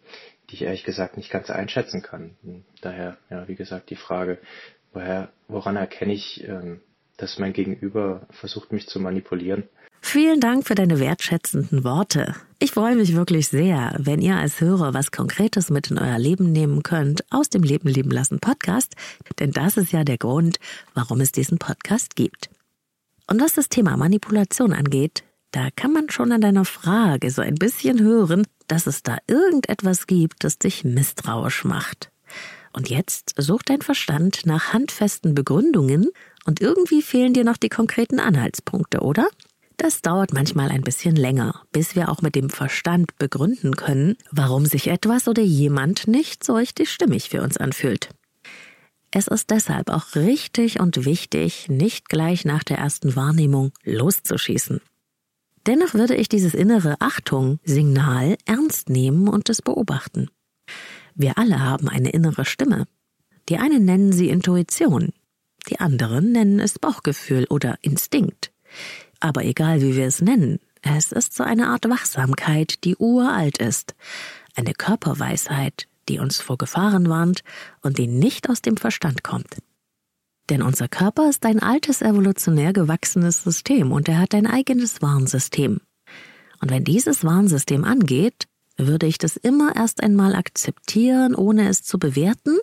die 0.50 0.54
ich 0.54 0.62
ehrlich 0.62 0.84
gesagt 0.84 1.16
nicht 1.16 1.30
ganz 1.30 1.50
einschätzen 1.50 2.02
kann. 2.02 2.36
Daher, 2.80 3.18
ja, 3.30 3.48
wie 3.48 3.54
gesagt, 3.54 3.90
die 3.90 3.96
Frage, 3.96 4.38
woher, 4.92 5.30
woran 5.48 5.76
erkenne 5.76 6.12
ich, 6.12 6.46
äh, 6.48 6.78
dass 7.16 7.38
mein 7.38 7.52
Gegenüber 7.52 8.26
versucht, 8.30 8.72
mich 8.72 8.88
zu 8.88 9.00
manipulieren? 9.00 9.64
Vielen 10.12 10.40
Dank 10.40 10.66
für 10.66 10.74
deine 10.74 11.00
wertschätzenden 11.00 11.84
Worte. 11.84 12.34
Ich 12.58 12.72
freue 12.72 12.96
mich 12.96 13.16
wirklich 13.16 13.48
sehr, 13.48 13.96
wenn 13.98 14.20
ihr 14.20 14.36
als 14.36 14.60
Hörer 14.60 14.92
was 14.92 15.10
Konkretes 15.10 15.70
mit 15.70 15.90
in 15.90 15.98
euer 15.98 16.18
Leben 16.18 16.52
nehmen 16.52 16.82
könnt 16.82 17.24
aus 17.32 17.48
dem 17.48 17.62
Leben 17.62 17.88
leben 17.88 18.10
lassen 18.10 18.38
Podcast, 18.38 18.94
denn 19.38 19.52
das 19.52 19.78
ist 19.78 19.90
ja 19.90 20.04
der 20.04 20.18
Grund, 20.18 20.58
warum 20.92 21.22
es 21.22 21.32
diesen 21.32 21.56
Podcast 21.56 22.14
gibt. 22.14 22.50
Und 23.26 23.40
was 23.40 23.54
das 23.54 23.70
Thema 23.70 23.96
Manipulation 23.96 24.74
angeht, 24.74 25.24
da 25.50 25.68
kann 25.74 25.94
man 25.94 26.10
schon 26.10 26.30
an 26.30 26.42
deiner 26.42 26.66
Frage 26.66 27.30
so 27.30 27.40
ein 27.40 27.54
bisschen 27.54 27.98
hören, 28.02 28.46
dass 28.68 28.86
es 28.86 29.02
da 29.02 29.16
irgendetwas 29.26 30.06
gibt, 30.06 30.44
das 30.44 30.58
dich 30.58 30.84
misstrauisch 30.84 31.64
macht. 31.64 32.10
Und 32.74 32.90
jetzt 32.90 33.32
sucht 33.38 33.70
dein 33.70 33.80
Verstand 33.80 34.44
nach 34.44 34.74
handfesten 34.74 35.34
Begründungen 35.34 36.10
und 36.44 36.60
irgendwie 36.60 37.00
fehlen 37.00 37.32
dir 37.32 37.44
noch 37.44 37.56
die 37.56 37.70
konkreten 37.70 38.20
Anhaltspunkte, 38.20 39.00
oder? 39.00 39.26
Das 39.82 40.00
dauert 40.00 40.32
manchmal 40.32 40.68
ein 40.68 40.82
bisschen 40.82 41.16
länger, 41.16 41.64
bis 41.72 41.96
wir 41.96 42.08
auch 42.08 42.22
mit 42.22 42.36
dem 42.36 42.50
Verstand 42.50 43.18
begründen 43.18 43.74
können, 43.74 44.14
warum 44.30 44.64
sich 44.64 44.86
etwas 44.86 45.26
oder 45.26 45.42
jemand 45.42 46.06
nicht 46.06 46.44
so 46.44 46.54
richtig 46.54 46.88
stimmig 46.88 47.30
für 47.30 47.42
uns 47.42 47.56
anfühlt. 47.56 48.10
Es 49.10 49.26
ist 49.26 49.50
deshalb 49.50 49.90
auch 49.90 50.14
richtig 50.14 50.78
und 50.78 51.04
wichtig, 51.04 51.68
nicht 51.68 52.08
gleich 52.08 52.44
nach 52.44 52.62
der 52.62 52.78
ersten 52.78 53.16
Wahrnehmung 53.16 53.72
loszuschießen. 53.82 54.80
Dennoch 55.66 55.94
würde 55.94 56.14
ich 56.14 56.28
dieses 56.28 56.54
innere 56.54 56.94
Achtung-Signal 57.00 58.36
ernst 58.44 58.88
nehmen 58.88 59.26
und 59.26 59.50
es 59.50 59.62
beobachten. 59.62 60.30
Wir 61.16 61.38
alle 61.38 61.58
haben 61.58 61.88
eine 61.88 62.10
innere 62.10 62.44
Stimme. 62.44 62.86
Die 63.48 63.56
einen 63.56 63.84
nennen 63.84 64.12
sie 64.12 64.28
Intuition, 64.28 65.12
die 65.68 65.80
anderen 65.80 66.30
nennen 66.30 66.60
es 66.60 66.78
Bauchgefühl 66.78 67.48
oder 67.50 67.78
Instinkt. 67.82 68.52
Aber 69.22 69.44
egal 69.44 69.80
wie 69.80 69.94
wir 69.94 70.06
es 70.06 70.20
nennen, 70.20 70.58
es 70.82 71.12
ist 71.12 71.32
so 71.32 71.44
eine 71.44 71.68
Art 71.68 71.88
Wachsamkeit, 71.88 72.82
die 72.82 72.96
uralt 72.96 73.58
ist, 73.58 73.94
eine 74.56 74.72
Körperweisheit, 74.72 75.86
die 76.08 76.18
uns 76.18 76.40
vor 76.40 76.58
Gefahren 76.58 77.08
warnt 77.08 77.44
und 77.82 77.98
die 77.98 78.08
nicht 78.08 78.50
aus 78.50 78.62
dem 78.62 78.76
Verstand 78.76 79.22
kommt. 79.22 79.58
Denn 80.50 80.60
unser 80.60 80.88
Körper 80.88 81.30
ist 81.30 81.46
ein 81.46 81.60
altes 81.60 82.02
evolutionär 82.02 82.72
gewachsenes 82.72 83.44
System 83.44 83.92
und 83.92 84.08
er 84.08 84.18
hat 84.18 84.34
ein 84.34 84.48
eigenes 84.48 85.02
Warnsystem. 85.02 85.80
Und 86.60 86.70
wenn 86.72 86.82
dieses 86.82 87.22
Warnsystem 87.22 87.84
angeht, 87.84 88.48
würde 88.76 89.06
ich 89.06 89.18
das 89.18 89.36
immer 89.36 89.76
erst 89.76 90.02
einmal 90.02 90.34
akzeptieren, 90.34 91.36
ohne 91.36 91.68
es 91.68 91.84
zu 91.84 92.00
bewerten 92.00 92.58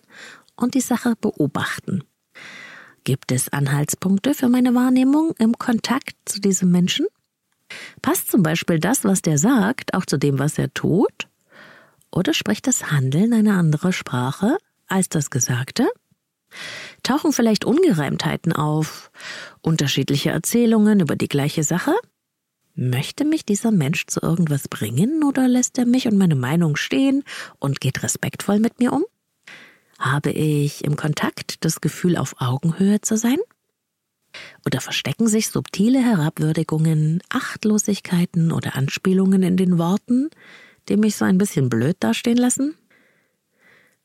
und 0.57 0.73
die 0.73 0.81
Sache 0.81 1.15
beobachten. 1.21 2.03
Gibt 3.09 3.31
es 3.31 3.51
Anhaltspunkte 3.51 4.35
für 4.35 4.49
meine 4.49 4.75
Wahrnehmung 4.75 5.33
im 5.39 5.57
Kontakt 5.57 6.15
zu 6.25 6.39
diesem 6.39 6.69
Menschen? 6.69 7.07
Passt 8.03 8.29
zum 8.29 8.43
Beispiel 8.43 8.77
das, 8.79 9.03
was 9.03 9.23
der 9.23 9.39
sagt, 9.39 9.95
auch 9.95 10.05
zu 10.05 10.17
dem, 10.17 10.37
was 10.37 10.59
er 10.59 10.71
tut? 10.75 11.27
Oder 12.11 12.35
spricht 12.35 12.67
das 12.67 12.91
Handeln 12.91 13.33
eine 13.33 13.55
andere 13.55 13.93
Sprache 13.93 14.59
als 14.87 15.09
das 15.09 15.31
Gesagte? 15.31 15.87
Tauchen 17.01 17.33
vielleicht 17.33 17.65
Ungereimtheiten 17.65 18.53
auf, 18.53 19.09
unterschiedliche 19.61 20.29
Erzählungen 20.29 20.99
über 20.99 21.15
die 21.15 21.29
gleiche 21.29 21.63
Sache? 21.63 21.95
Möchte 22.75 23.25
mich 23.25 23.43
dieser 23.43 23.71
Mensch 23.71 24.05
zu 24.05 24.21
irgendwas 24.21 24.67
bringen 24.67 25.23
oder 25.23 25.47
lässt 25.47 25.79
er 25.79 25.87
mich 25.87 26.07
und 26.07 26.19
meine 26.19 26.35
Meinung 26.35 26.75
stehen 26.75 27.23
und 27.57 27.81
geht 27.81 28.03
respektvoll 28.03 28.59
mit 28.59 28.77
mir 28.79 28.93
um? 28.93 29.03
Habe 29.99 30.31
ich 30.31 30.85
im 30.85 30.95
Kontakt 30.95 31.63
das 31.65 31.81
Gefühl, 31.81 32.15
auf 32.15 32.35
Augenhöhe 32.39 33.01
zu 33.01 33.17
sein? 33.17 33.37
Oder 34.65 34.79
verstecken 34.79 35.27
sich 35.27 35.49
subtile 35.49 35.99
Herabwürdigungen, 35.99 37.21
Achtlosigkeiten 37.29 38.51
oder 38.53 38.75
Anspielungen 38.75 39.43
in 39.43 39.57
den 39.57 39.77
Worten, 39.77 40.29
die 40.87 40.95
mich 40.95 41.15
so 41.17 41.25
ein 41.25 41.37
bisschen 41.37 41.67
blöd 41.67 41.97
dastehen 41.99 42.37
lassen? 42.37 42.75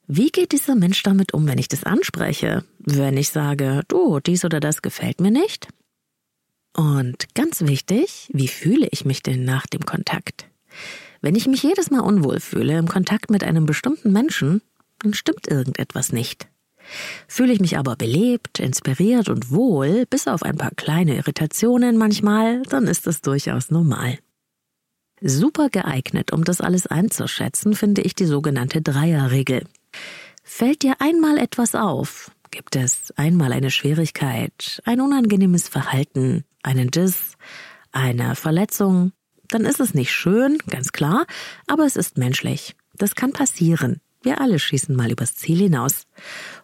Wie 0.06 0.30
geht 0.30 0.52
dieser 0.52 0.74
Mensch 0.74 1.02
damit 1.02 1.32
um, 1.32 1.46
wenn 1.46 1.58
ich 1.58 1.68
das 1.68 1.84
anspreche? 1.84 2.64
Wenn 2.78 3.16
ich 3.16 3.30
sage, 3.30 3.82
du, 3.88 4.18
dies 4.18 4.44
oder 4.44 4.60
das 4.60 4.82
gefällt 4.82 5.20
mir 5.20 5.30
nicht? 5.30 5.68
Und 6.76 7.34
ganz 7.34 7.62
wichtig, 7.62 8.28
wie 8.32 8.48
fühle 8.48 8.88
ich 8.90 9.04
mich 9.04 9.22
denn 9.22 9.44
nach 9.44 9.66
dem 9.66 9.86
Kontakt? 9.86 10.46
Wenn 11.20 11.36
ich 11.36 11.46
mich 11.46 11.62
jedes 11.62 11.90
Mal 11.90 12.00
unwohl 12.00 12.40
fühle 12.40 12.76
im 12.76 12.88
Kontakt 12.88 13.30
mit 13.30 13.44
einem 13.44 13.64
bestimmten 13.64 14.12
Menschen, 14.12 14.60
dann 15.04 15.14
stimmt 15.14 15.46
irgendetwas 15.46 16.12
nicht. 16.12 16.48
Fühle 17.28 17.52
ich 17.52 17.60
mich 17.60 17.78
aber 17.78 17.96
belebt, 17.96 18.58
inspiriert 18.58 19.28
und 19.28 19.50
wohl, 19.50 20.04
bis 20.06 20.26
auf 20.28 20.42
ein 20.42 20.56
paar 20.56 20.72
kleine 20.72 21.16
Irritationen 21.16 21.96
manchmal, 21.96 22.62
dann 22.62 22.86
ist 22.86 23.06
das 23.06 23.22
durchaus 23.22 23.70
normal. 23.70 24.18
Super 25.20 25.70
geeignet, 25.70 26.32
um 26.32 26.44
das 26.44 26.60
alles 26.60 26.86
einzuschätzen, 26.86 27.74
finde 27.74 28.02
ich 28.02 28.14
die 28.14 28.26
sogenannte 28.26 28.82
Dreierregel. 28.82 29.64
Fällt 30.42 30.82
dir 30.82 30.96
einmal 30.98 31.38
etwas 31.38 31.74
auf, 31.74 32.30
gibt 32.50 32.76
es 32.76 33.12
einmal 33.16 33.52
eine 33.52 33.70
Schwierigkeit, 33.70 34.82
ein 34.84 35.00
unangenehmes 35.00 35.68
Verhalten, 35.68 36.44
einen 36.62 36.90
Diss, 36.90 37.36
eine 37.92 38.34
Verletzung, 38.34 39.12
dann 39.48 39.64
ist 39.64 39.80
es 39.80 39.94
nicht 39.94 40.12
schön, 40.12 40.58
ganz 40.68 40.92
klar, 40.92 41.26
aber 41.66 41.86
es 41.86 41.96
ist 41.96 42.18
menschlich. 42.18 42.76
Das 42.96 43.14
kann 43.14 43.32
passieren. 43.32 44.00
Wir 44.24 44.40
alle 44.40 44.58
schießen 44.58 44.96
mal 44.96 45.12
übers 45.12 45.36
Ziel 45.36 45.58
hinaus. 45.58 46.06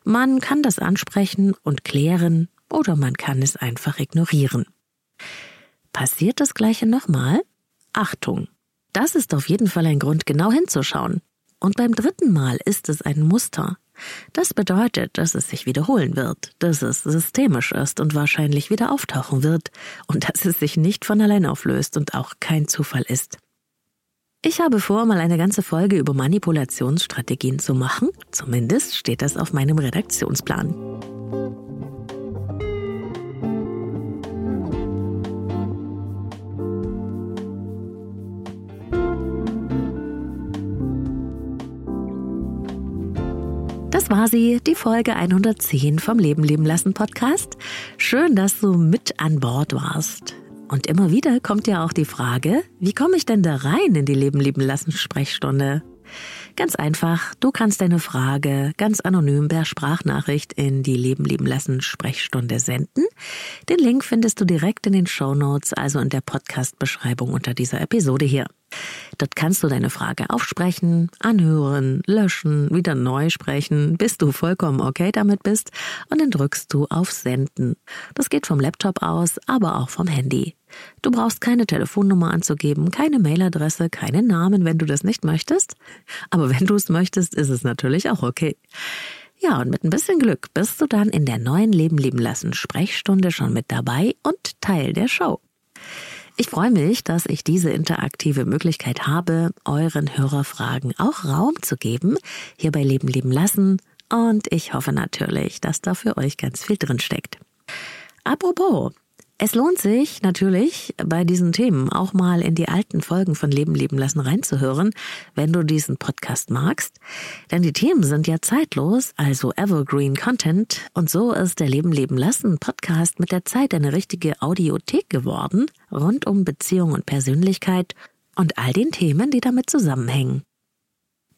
Man 0.02 0.40
kann 0.40 0.62
das 0.62 0.78
ansprechen 0.78 1.54
und 1.62 1.84
klären 1.84 2.48
oder 2.70 2.96
man 2.96 3.14
kann 3.14 3.42
es 3.42 3.56
einfach 3.56 3.98
ignorieren. 3.98 4.64
Passiert 5.92 6.40
das 6.40 6.54
gleiche 6.54 6.86
nochmal? 6.86 7.42
Achtung! 7.92 8.48
Das 8.94 9.14
ist 9.14 9.34
auf 9.34 9.48
jeden 9.48 9.66
Fall 9.66 9.86
ein 9.86 9.98
Grund, 9.98 10.24
genau 10.24 10.50
hinzuschauen. 10.50 11.20
Und 11.60 11.76
beim 11.76 11.94
dritten 11.94 12.32
Mal 12.32 12.58
ist 12.64 12.88
es 12.88 13.02
ein 13.02 13.22
Muster. 13.22 13.76
Das 14.32 14.54
bedeutet, 14.54 15.18
dass 15.18 15.34
es 15.34 15.50
sich 15.50 15.66
wiederholen 15.66 16.16
wird, 16.16 16.52
dass 16.60 16.80
es 16.80 17.02
systemisch 17.02 17.72
ist 17.72 18.00
und 18.00 18.14
wahrscheinlich 18.14 18.70
wieder 18.70 18.90
auftauchen 18.90 19.42
wird 19.42 19.70
und 20.06 20.26
dass 20.28 20.46
es 20.46 20.58
sich 20.58 20.78
nicht 20.78 21.04
von 21.04 21.20
allein 21.20 21.44
auflöst 21.44 21.98
und 21.98 22.14
auch 22.14 22.34
kein 22.40 22.66
Zufall 22.66 23.02
ist. 23.02 23.36
Ich 24.42 24.58
habe 24.58 24.80
vor, 24.80 25.04
mal 25.04 25.18
eine 25.18 25.36
ganze 25.36 25.62
Folge 25.62 25.98
über 25.98 26.14
Manipulationsstrategien 26.14 27.58
zu 27.58 27.74
machen. 27.74 28.08
Zumindest 28.30 28.96
steht 28.96 29.20
das 29.20 29.36
auf 29.36 29.52
meinem 29.52 29.76
Redaktionsplan. 29.76 30.74
Das 43.90 44.08
war 44.08 44.26
sie, 44.26 44.62
die 44.66 44.74
Folge 44.74 45.16
110 45.16 45.98
vom 45.98 46.18
Leben 46.18 46.44
leben 46.44 46.64
lassen 46.64 46.94
Podcast. 46.94 47.58
Schön, 47.98 48.34
dass 48.36 48.60
du 48.60 48.72
mit 48.72 49.20
an 49.20 49.38
Bord 49.38 49.74
warst. 49.74 50.39
Und 50.70 50.86
immer 50.86 51.10
wieder 51.10 51.40
kommt 51.40 51.66
ja 51.66 51.84
auch 51.84 51.92
die 51.92 52.04
Frage, 52.04 52.62
wie 52.78 52.92
komme 52.92 53.16
ich 53.16 53.26
denn 53.26 53.42
da 53.42 53.56
rein 53.56 53.94
in 53.96 54.04
die 54.04 54.14
Leben 54.14 54.38
lieben 54.38 54.60
lassen 54.60 54.92
Sprechstunde? 54.92 55.82
Ganz 56.56 56.76
einfach, 56.76 57.34
du 57.40 57.50
kannst 57.50 57.80
deine 57.80 57.98
Frage 57.98 58.72
ganz 58.76 59.00
anonym 59.00 59.48
per 59.48 59.64
Sprachnachricht 59.64 60.52
in 60.52 60.82
die 60.82 60.96
Leben 60.96 61.24
lieben 61.24 61.46
lassen 61.46 61.80
Sprechstunde 61.80 62.58
senden. 62.58 63.04
Den 63.68 63.78
Link 63.78 64.04
findest 64.04 64.40
du 64.40 64.44
direkt 64.44 64.86
in 64.86 64.92
den 64.92 65.06
Show 65.06 65.34
Notes, 65.34 65.72
also 65.72 65.98
in 65.98 66.08
der 66.08 66.20
Podcast-Beschreibung 66.20 67.32
unter 67.32 67.54
dieser 67.54 67.80
Episode 67.80 68.24
hier. 68.24 68.46
Dort 69.18 69.34
kannst 69.34 69.62
du 69.62 69.68
deine 69.68 69.90
Frage 69.90 70.30
aufsprechen, 70.30 71.10
anhören, 71.18 72.02
löschen, 72.06 72.70
wieder 72.70 72.94
neu 72.94 73.30
sprechen, 73.30 73.96
bis 73.96 74.18
du 74.18 74.30
vollkommen 74.30 74.80
okay 74.80 75.10
damit 75.12 75.42
bist 75.42 75.70
und 76.10 76.20
dann 76.20 76.30
drückst 76.30 76.72
du 76.72 76.86
auf 76.90 77.10
Senden. 77.10 77.76
Das 78.14 78.30
geht 78.30 78.46
vom 78.46 78.60
Laptop 78.60 79.02
aus, 79.02 79.38
aber 79.46 79.78
auch 79.78 79.88
vom 79.88 80.06
Handy. 80.06 80.54
Du 81.02 81.10
brauchst 81.10 81.40
keine 81.40 81.66
Telefonnummer 81.66 82.32
anzugeben, 82.32 82.90
keine 82.90 83.18
Mailadresse, 83.18 83.90
keinen 83.90 84.26
Namen, 84.26 84.64
wenn 84.64 84.78
du 84.78 84.86
das 84.86 85.04
nicht 85.04 85.24
möchtest. 85.24 85.74
Aber 86.30 86.50
wenn 86.50 86.66
du 86.66 86.74
es 86.74 86.88
möchtest, 86.88 87.34
ist 87.34 87.48
es 87.48 87.62
natürlich 87.62 88.10
auch 88.10 88.22
okay. 88.22 88.56
Ja, 89.38 89.58
und 89.60 89.70
mit 89.70 89.84
ein 89.84 89.90
bisschen 89.90 90.18
Glück 90.18 90.48
bist 90.52 90.80
du 90.80 90.86
dann 90.86 91.08
in 91.08 91.24
der 91.24 91.38
neuen 91.38 91.72
Leben 91.72 91.96
leben 91.96 92.18
lassen 92.18 92.52
Sprechstunde 92.52 93.30
schon 93.30 93.54
mit 93.54 93.66
dabei 93.68 94.14
und 94.22 94.60
Teil 94.60 94.92
der 94.92 95.08
Show. 95.08 95.40
Ich 96.36 96.48
freue 96.48 96.70
mich, 96.70 97.04
dass 97.04 97.26
ich 97.26 97.44
diese 97.44 97.70
interaktive 97.70 98.44
Möglichkeit 98.44 99.06
habe, 99.06 99.50
euren 99.64 100.16
Hörerfragen 100.16 100.94
auch 100.98 101.24
Raum 101.24 101.54
zu 101.62 101.76
geben, 101.76 102.16
hier 102.56 102.72
bei 102.72 102.82
Leben 102.82 103.08
leben 103.08 103.32
lassen. 103.32 103.78
Und 104.10 104.50
ich 104.50 104.74
hoffe 104.74 104.92
natürlich, 104.92 105.60
dass 105.60 105.80
da 105.80 105.94
für 105.94 106.16
euch 106.16 106.36
ganz 106.36 106.64
viel 106.64 106.76
drin 106.76 106.98
steckt. 106.98 107.38
Apropos, 108.24 108.92
es 109.42 109.54
lohnt 109.54 109.78
sich 109.78 110.20
natürlich 110.20 110.94
bei 111.02 111.24
diesen 111.24 111.52
Themen 111.52 111.90
auch 111.90 112.12
mal 112.12 112.42
in 112.42 112.54
die 112.54 112.68
alten 112.68 113.00
Folgen 113.00 113.34
von 113.34 113.50
Leben 113.50 113.74
leben 113.74 113.96
lassen 113.96 114.20
reinzuhören, 114.20 114.90
wenn 115.34 115.50
du 115.50 115.62
diesen 115.62 115.96
Podcast 115.96 116.50
magst. 116.50 117.00
Denn 117.50 117.62
die 117.62 117.72
Themen 117.72 118.02
sind 118.02 118.26
ja 118.26 118.42
zeitlos, 118.42 119.14
also 119.16 119.50
Evergreen 119.56 120.14
Content. 120.14 120.82
Und 120.92 121.08
so 121.08 121.32
ist 121.32 121.58
der 121.58 121.70
Leben 121.70 121.90
leben 121.90 122.18
lassen 122.18 122.58
Podcast 122.58 123.18
mit 123.18 123.32
der 123.32 123.46
Zeit 123.46 123.72
eine 123.72 123.94
richtige 123.94 124.42
Audiothek 124.42 125.08
geworden, 125.08 125.70
rund 125.90 126.26
um 126.26 126.44
Beziehung 126.44 126.92
und 126.92 127.06
Persönlichkeit 127.06 127.94
und 128.36 128.58
all 128.58 128.74
den 128.74 128.90
Themen, 128.90 129.30
die 129.30 129.40
damit 129.40 129.70
zusammenhängen. 129.70 130.42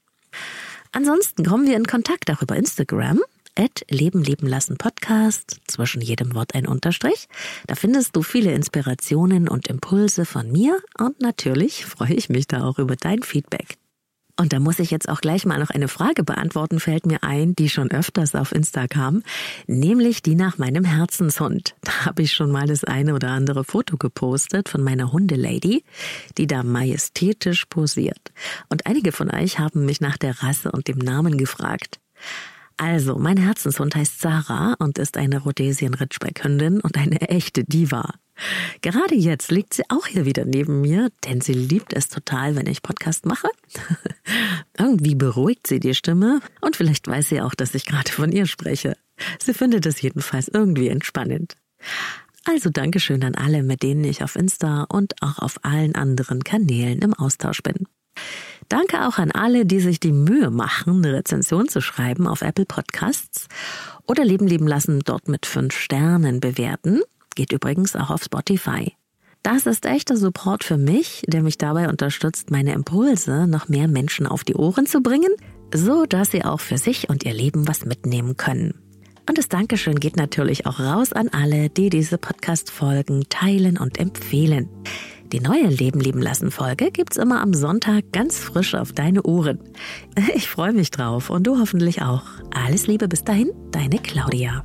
Ansonsten 0.91 1.45
kommen 1.45 1.66
wir 1.66 1.76
in 1.76 1.87
Kontakt 1.87 2.30
auch 2.30 2.43
über 2.43 2.57
Instagram. 2.57 3.20
At 3.59 3.87
Leben 3.89 4.22
leben 4.22 4.47
lassen 4.47 4.76
Podcast, 4.76 5.61
zwischen 5.66 6.03
jedem 6.03 6.34
Wort 6.34 6.55
ein 6.55 6.66
Unterstrich. 6.66 7.26
Da 7.66 7.74
findest 7.74 8.14
du 8.14 8.22
viele 8.22 8.53
Inspirationen 8.53 9.49
und 9.49 9.68
Impulse 9.68 10.26
von 10.26 10.53
mir 10.53 10.78
und 10.99 11.20
natürlich 11.22 11.87
freue 11.87 12.12
ich 12.12 12.28
mich 12.28 12.49
da 12.49 12.64
auch 12.64 12.78
über 12.78 12.97
dein 12.97 13.22
Feedback. 13.22 13.78
Und 14.39 14.53
da 14.53 14.61
muss 14.61 14.78
ich 14.78 14.91
jetzt 14.91 15.09
auch 15.09 15.22
gleich 15.22 15.47
mal 15.47 15.59
noch 15.59 15.70
eine 15.70 15.89
Frage 15.89 16.22
beantworten, 16.22 16.78
fällt 16.78 17.07
mir 17.07 17.22
ein, 17.22 17.55
die 17.57 17.70
schon 17.70 17.91
öfters 17.91 18.34
auf 18.34 18.53
Insta 18.53 18.87
kam, 18.87 19.22
nämlich 19.66 20.22
die 20.22 20.34
nach 20.34 20.59
meinem 20.59 20.84
Herzenshund. 20.84 21.74
Da 21.82 22.05
habe 22.05 22.22
ich 22.22 22.34
schon 22.34 22.51
mal 22.51 22.66
das 22.66 22.84
eine 22.84 23.14
oder 23.14 23.30
andere 23.30 23.64
Foto 23.64 23.97
gepostet 23.97 24.68
von 24.68 24.82
meiner 24.82 25.12
Hundelady, 25.12 25.84
die 26.37 26.47
da 26.47 26.62
majestätisch 26.62 27.64
posiert. 27.66 28.32
Und 28.68 28.87
einige 28.87 29.12
von 29.12 29.30
euch 29.30 29.59
haben 29.59 29.87
mich 29.87 30.01
nach 30.01 30.18
der 30.18 30.43
Rasse 30.43 30.70
und 30.70 30.89
dem 30.89 30.99
Namen 30.99 31.39
gefragt. 31.39 31.99
Also, 32.77 33.18
mein 33.18 33.39
Herzenshund 33.39 33.95
heißt 33.95 34.20
Sarah 34.20 34.74
und 34.79 34.99
ist 34.99 35.16
eine 35.16 35.39
Rhodesian 35.39 35.95
Ridgeback-Hündin 35.95 36.81
und 36.81 36.97
eine 36.99 37.20
echte 37.22 37.64
Diva. 37.64 38.12
Gerade 38.83 39.14
jetzt 39.14 39.51
liegt 39.51 39.72
sie 39.72 39.85
auch 39.89 40.07
hier 40.07 40.27
wieder 40.27 40.45
neben 40.45 40.83
mir, 40.83 41.11
denn 41.24 41.41
sie 41.41 41.55
liebt 41.55 41.95
es 41.95 42.09
total, 42.09 42.55
wenn 42.55 42.66
ich 42.66 42.83
Podcast 42.83 43.24
mache. 43.24 43.49
Irgendwie 44.79 45.14
beruhigt 45.14 45.66
sie 45.66 45.81
die 45.81 45.95
Stimme 45.95 46.41
und 46.61 46.77
vielleicht 46.77 47.09
weiß 47.09 47.31
sie 47.31 47.41
auch, 47.41 47.55
dass 47.55 47.74
ich 47.74 47.87
gerade 47.87 48.11
von 48.11 48.31
ihr 48.31 48.47
spreche. 48.47 48.97
Sie 49.39 49.55
findet 49.55 49.87
es 49.87 50.03
jedenfalls 50.03 50.49
irgendwie 50.49 50.89
entspannend. 50.89 51.57
Also 52.45 52.68
Dankeschön 52.68 53.24
an 53.24 53.35
alle, 53.35 53.62
mit 53.62 53.83
denen 53.83 54.05
ich 54.05 54.22
auf 54.22 54.37
Insta 54.37 54.83
und 54.85 55.14
auch 55.22 55.39
auf 55.39 55.64
allen 55.64 55.95
anderen 55.95 56.45
Kanälen 56.45 57.01
im 57.01 57.14
Austausch 57.14 57.62
bin. 57.62 57.87
Danke 58.69 59.07
auch 59.07 59.19
an 59.19 59.31
alle, 59.31 59.64
die 59.64 59.81
sich 59.81 60.01
die 60.01 60.12
Mühe 60.12 60.51
machen, 60.51 61.05
eine 61.05 61.14
Rezension 61.14 61.69
zu 61.69 61.81
schreiben 61.81 62.27
auf 62.27 62.43
Apple 62.43 62.67
Podcasts 62.67 63.49
oder 64.07 64.25
Leben 64.25 64.47
leben 64.47 64.67
lassen 64.67 65.01
dort 65.05 65.29
mit 65.29 65.47
fünf 65.47 65.77
Sternen 65.77 66.41
bewerten. 66.41 67.01
Geht 67.35 67.53
übrigens 67.53 67.95
auch 67.95 68.11
auf 68.11 68.25
Spotify. 68.25 68.93
Das 69.43 69.67
ist 69.67 69.87
echter 69.87 70.17
Support 70.17 70.64
für 70.64 70.77
mich, 70.77 71.23
der 71.29 71.43
mich 71.43 71.59
dabei 71.59 71.89
unterstützt, 71.89 72.51
meine 72.51 72.73
Impulse 72.73 73.47
noch 73.47 73.69
mehr 73.69 73.87
Menschen 73.87 74.27
auf 74.27 74.43
die 74.43 74.57
Ohren 74.57 74.87
zu 74.87 75.03
bringen, 75.03 75.31
so 75.73 76.05
dass 76.05 76.33
sie 76.33 76.45
auch 76.45 76.61
für 76.61 76.79
sich 76.79 77.09
und 77.09 77.25
ihr 77.25 77.35
Leben 77.35 77.69
was 77.69 77.85
mitnehmen 77.85 78.37
können. 78.37 78.75
Und 79.29 79.39
das 79.39 79.49
Dankeschön 79.49 80.01
geht 80.01 80.17
natürlich 80.17 80.67
auch 80.67 80.81
raus 80.81 81.12
an 81.12 81.29
alle, 81.29 81.69
die 81.69 81.91
diese 81.91 82.19
Podcast-Folgen 82.19 83.29
teilen 83.29 83.77
und 83.77 83.99
empfehlen. 83.99 84.69
Die 85.33 85.41
neue 85.41 85.66
Leben 85.66 86.01
leben 86.01 86.22
lassen 86.22 86.51
Folge 86.51 86.91
gibt's 86.91 87.16
immer 87.16 87.41
am 87.41 87.53
Sonntag 87.53 88.12
ganz 88.12 88.39
frisch 88.39 88.74
auf 88.74 88.93
deine 88.93 89.22
Ohren. 89.22 89.61
Ich 90.35 90.49
freue 90.49 90.72
mich 90.72 90.91
drauf 90.91 91.31
und 91.31 91.47
du 91.47 91.59
hoffentlich 91.59 92.03
auch. 92.03 92.24
Alles 92.51 92.87
Liebe 92.87 93.09
bis 93.09 93.24
dahin, 93.24 93.51
deine 93.70 93.99
Claudia. 93.99 94.64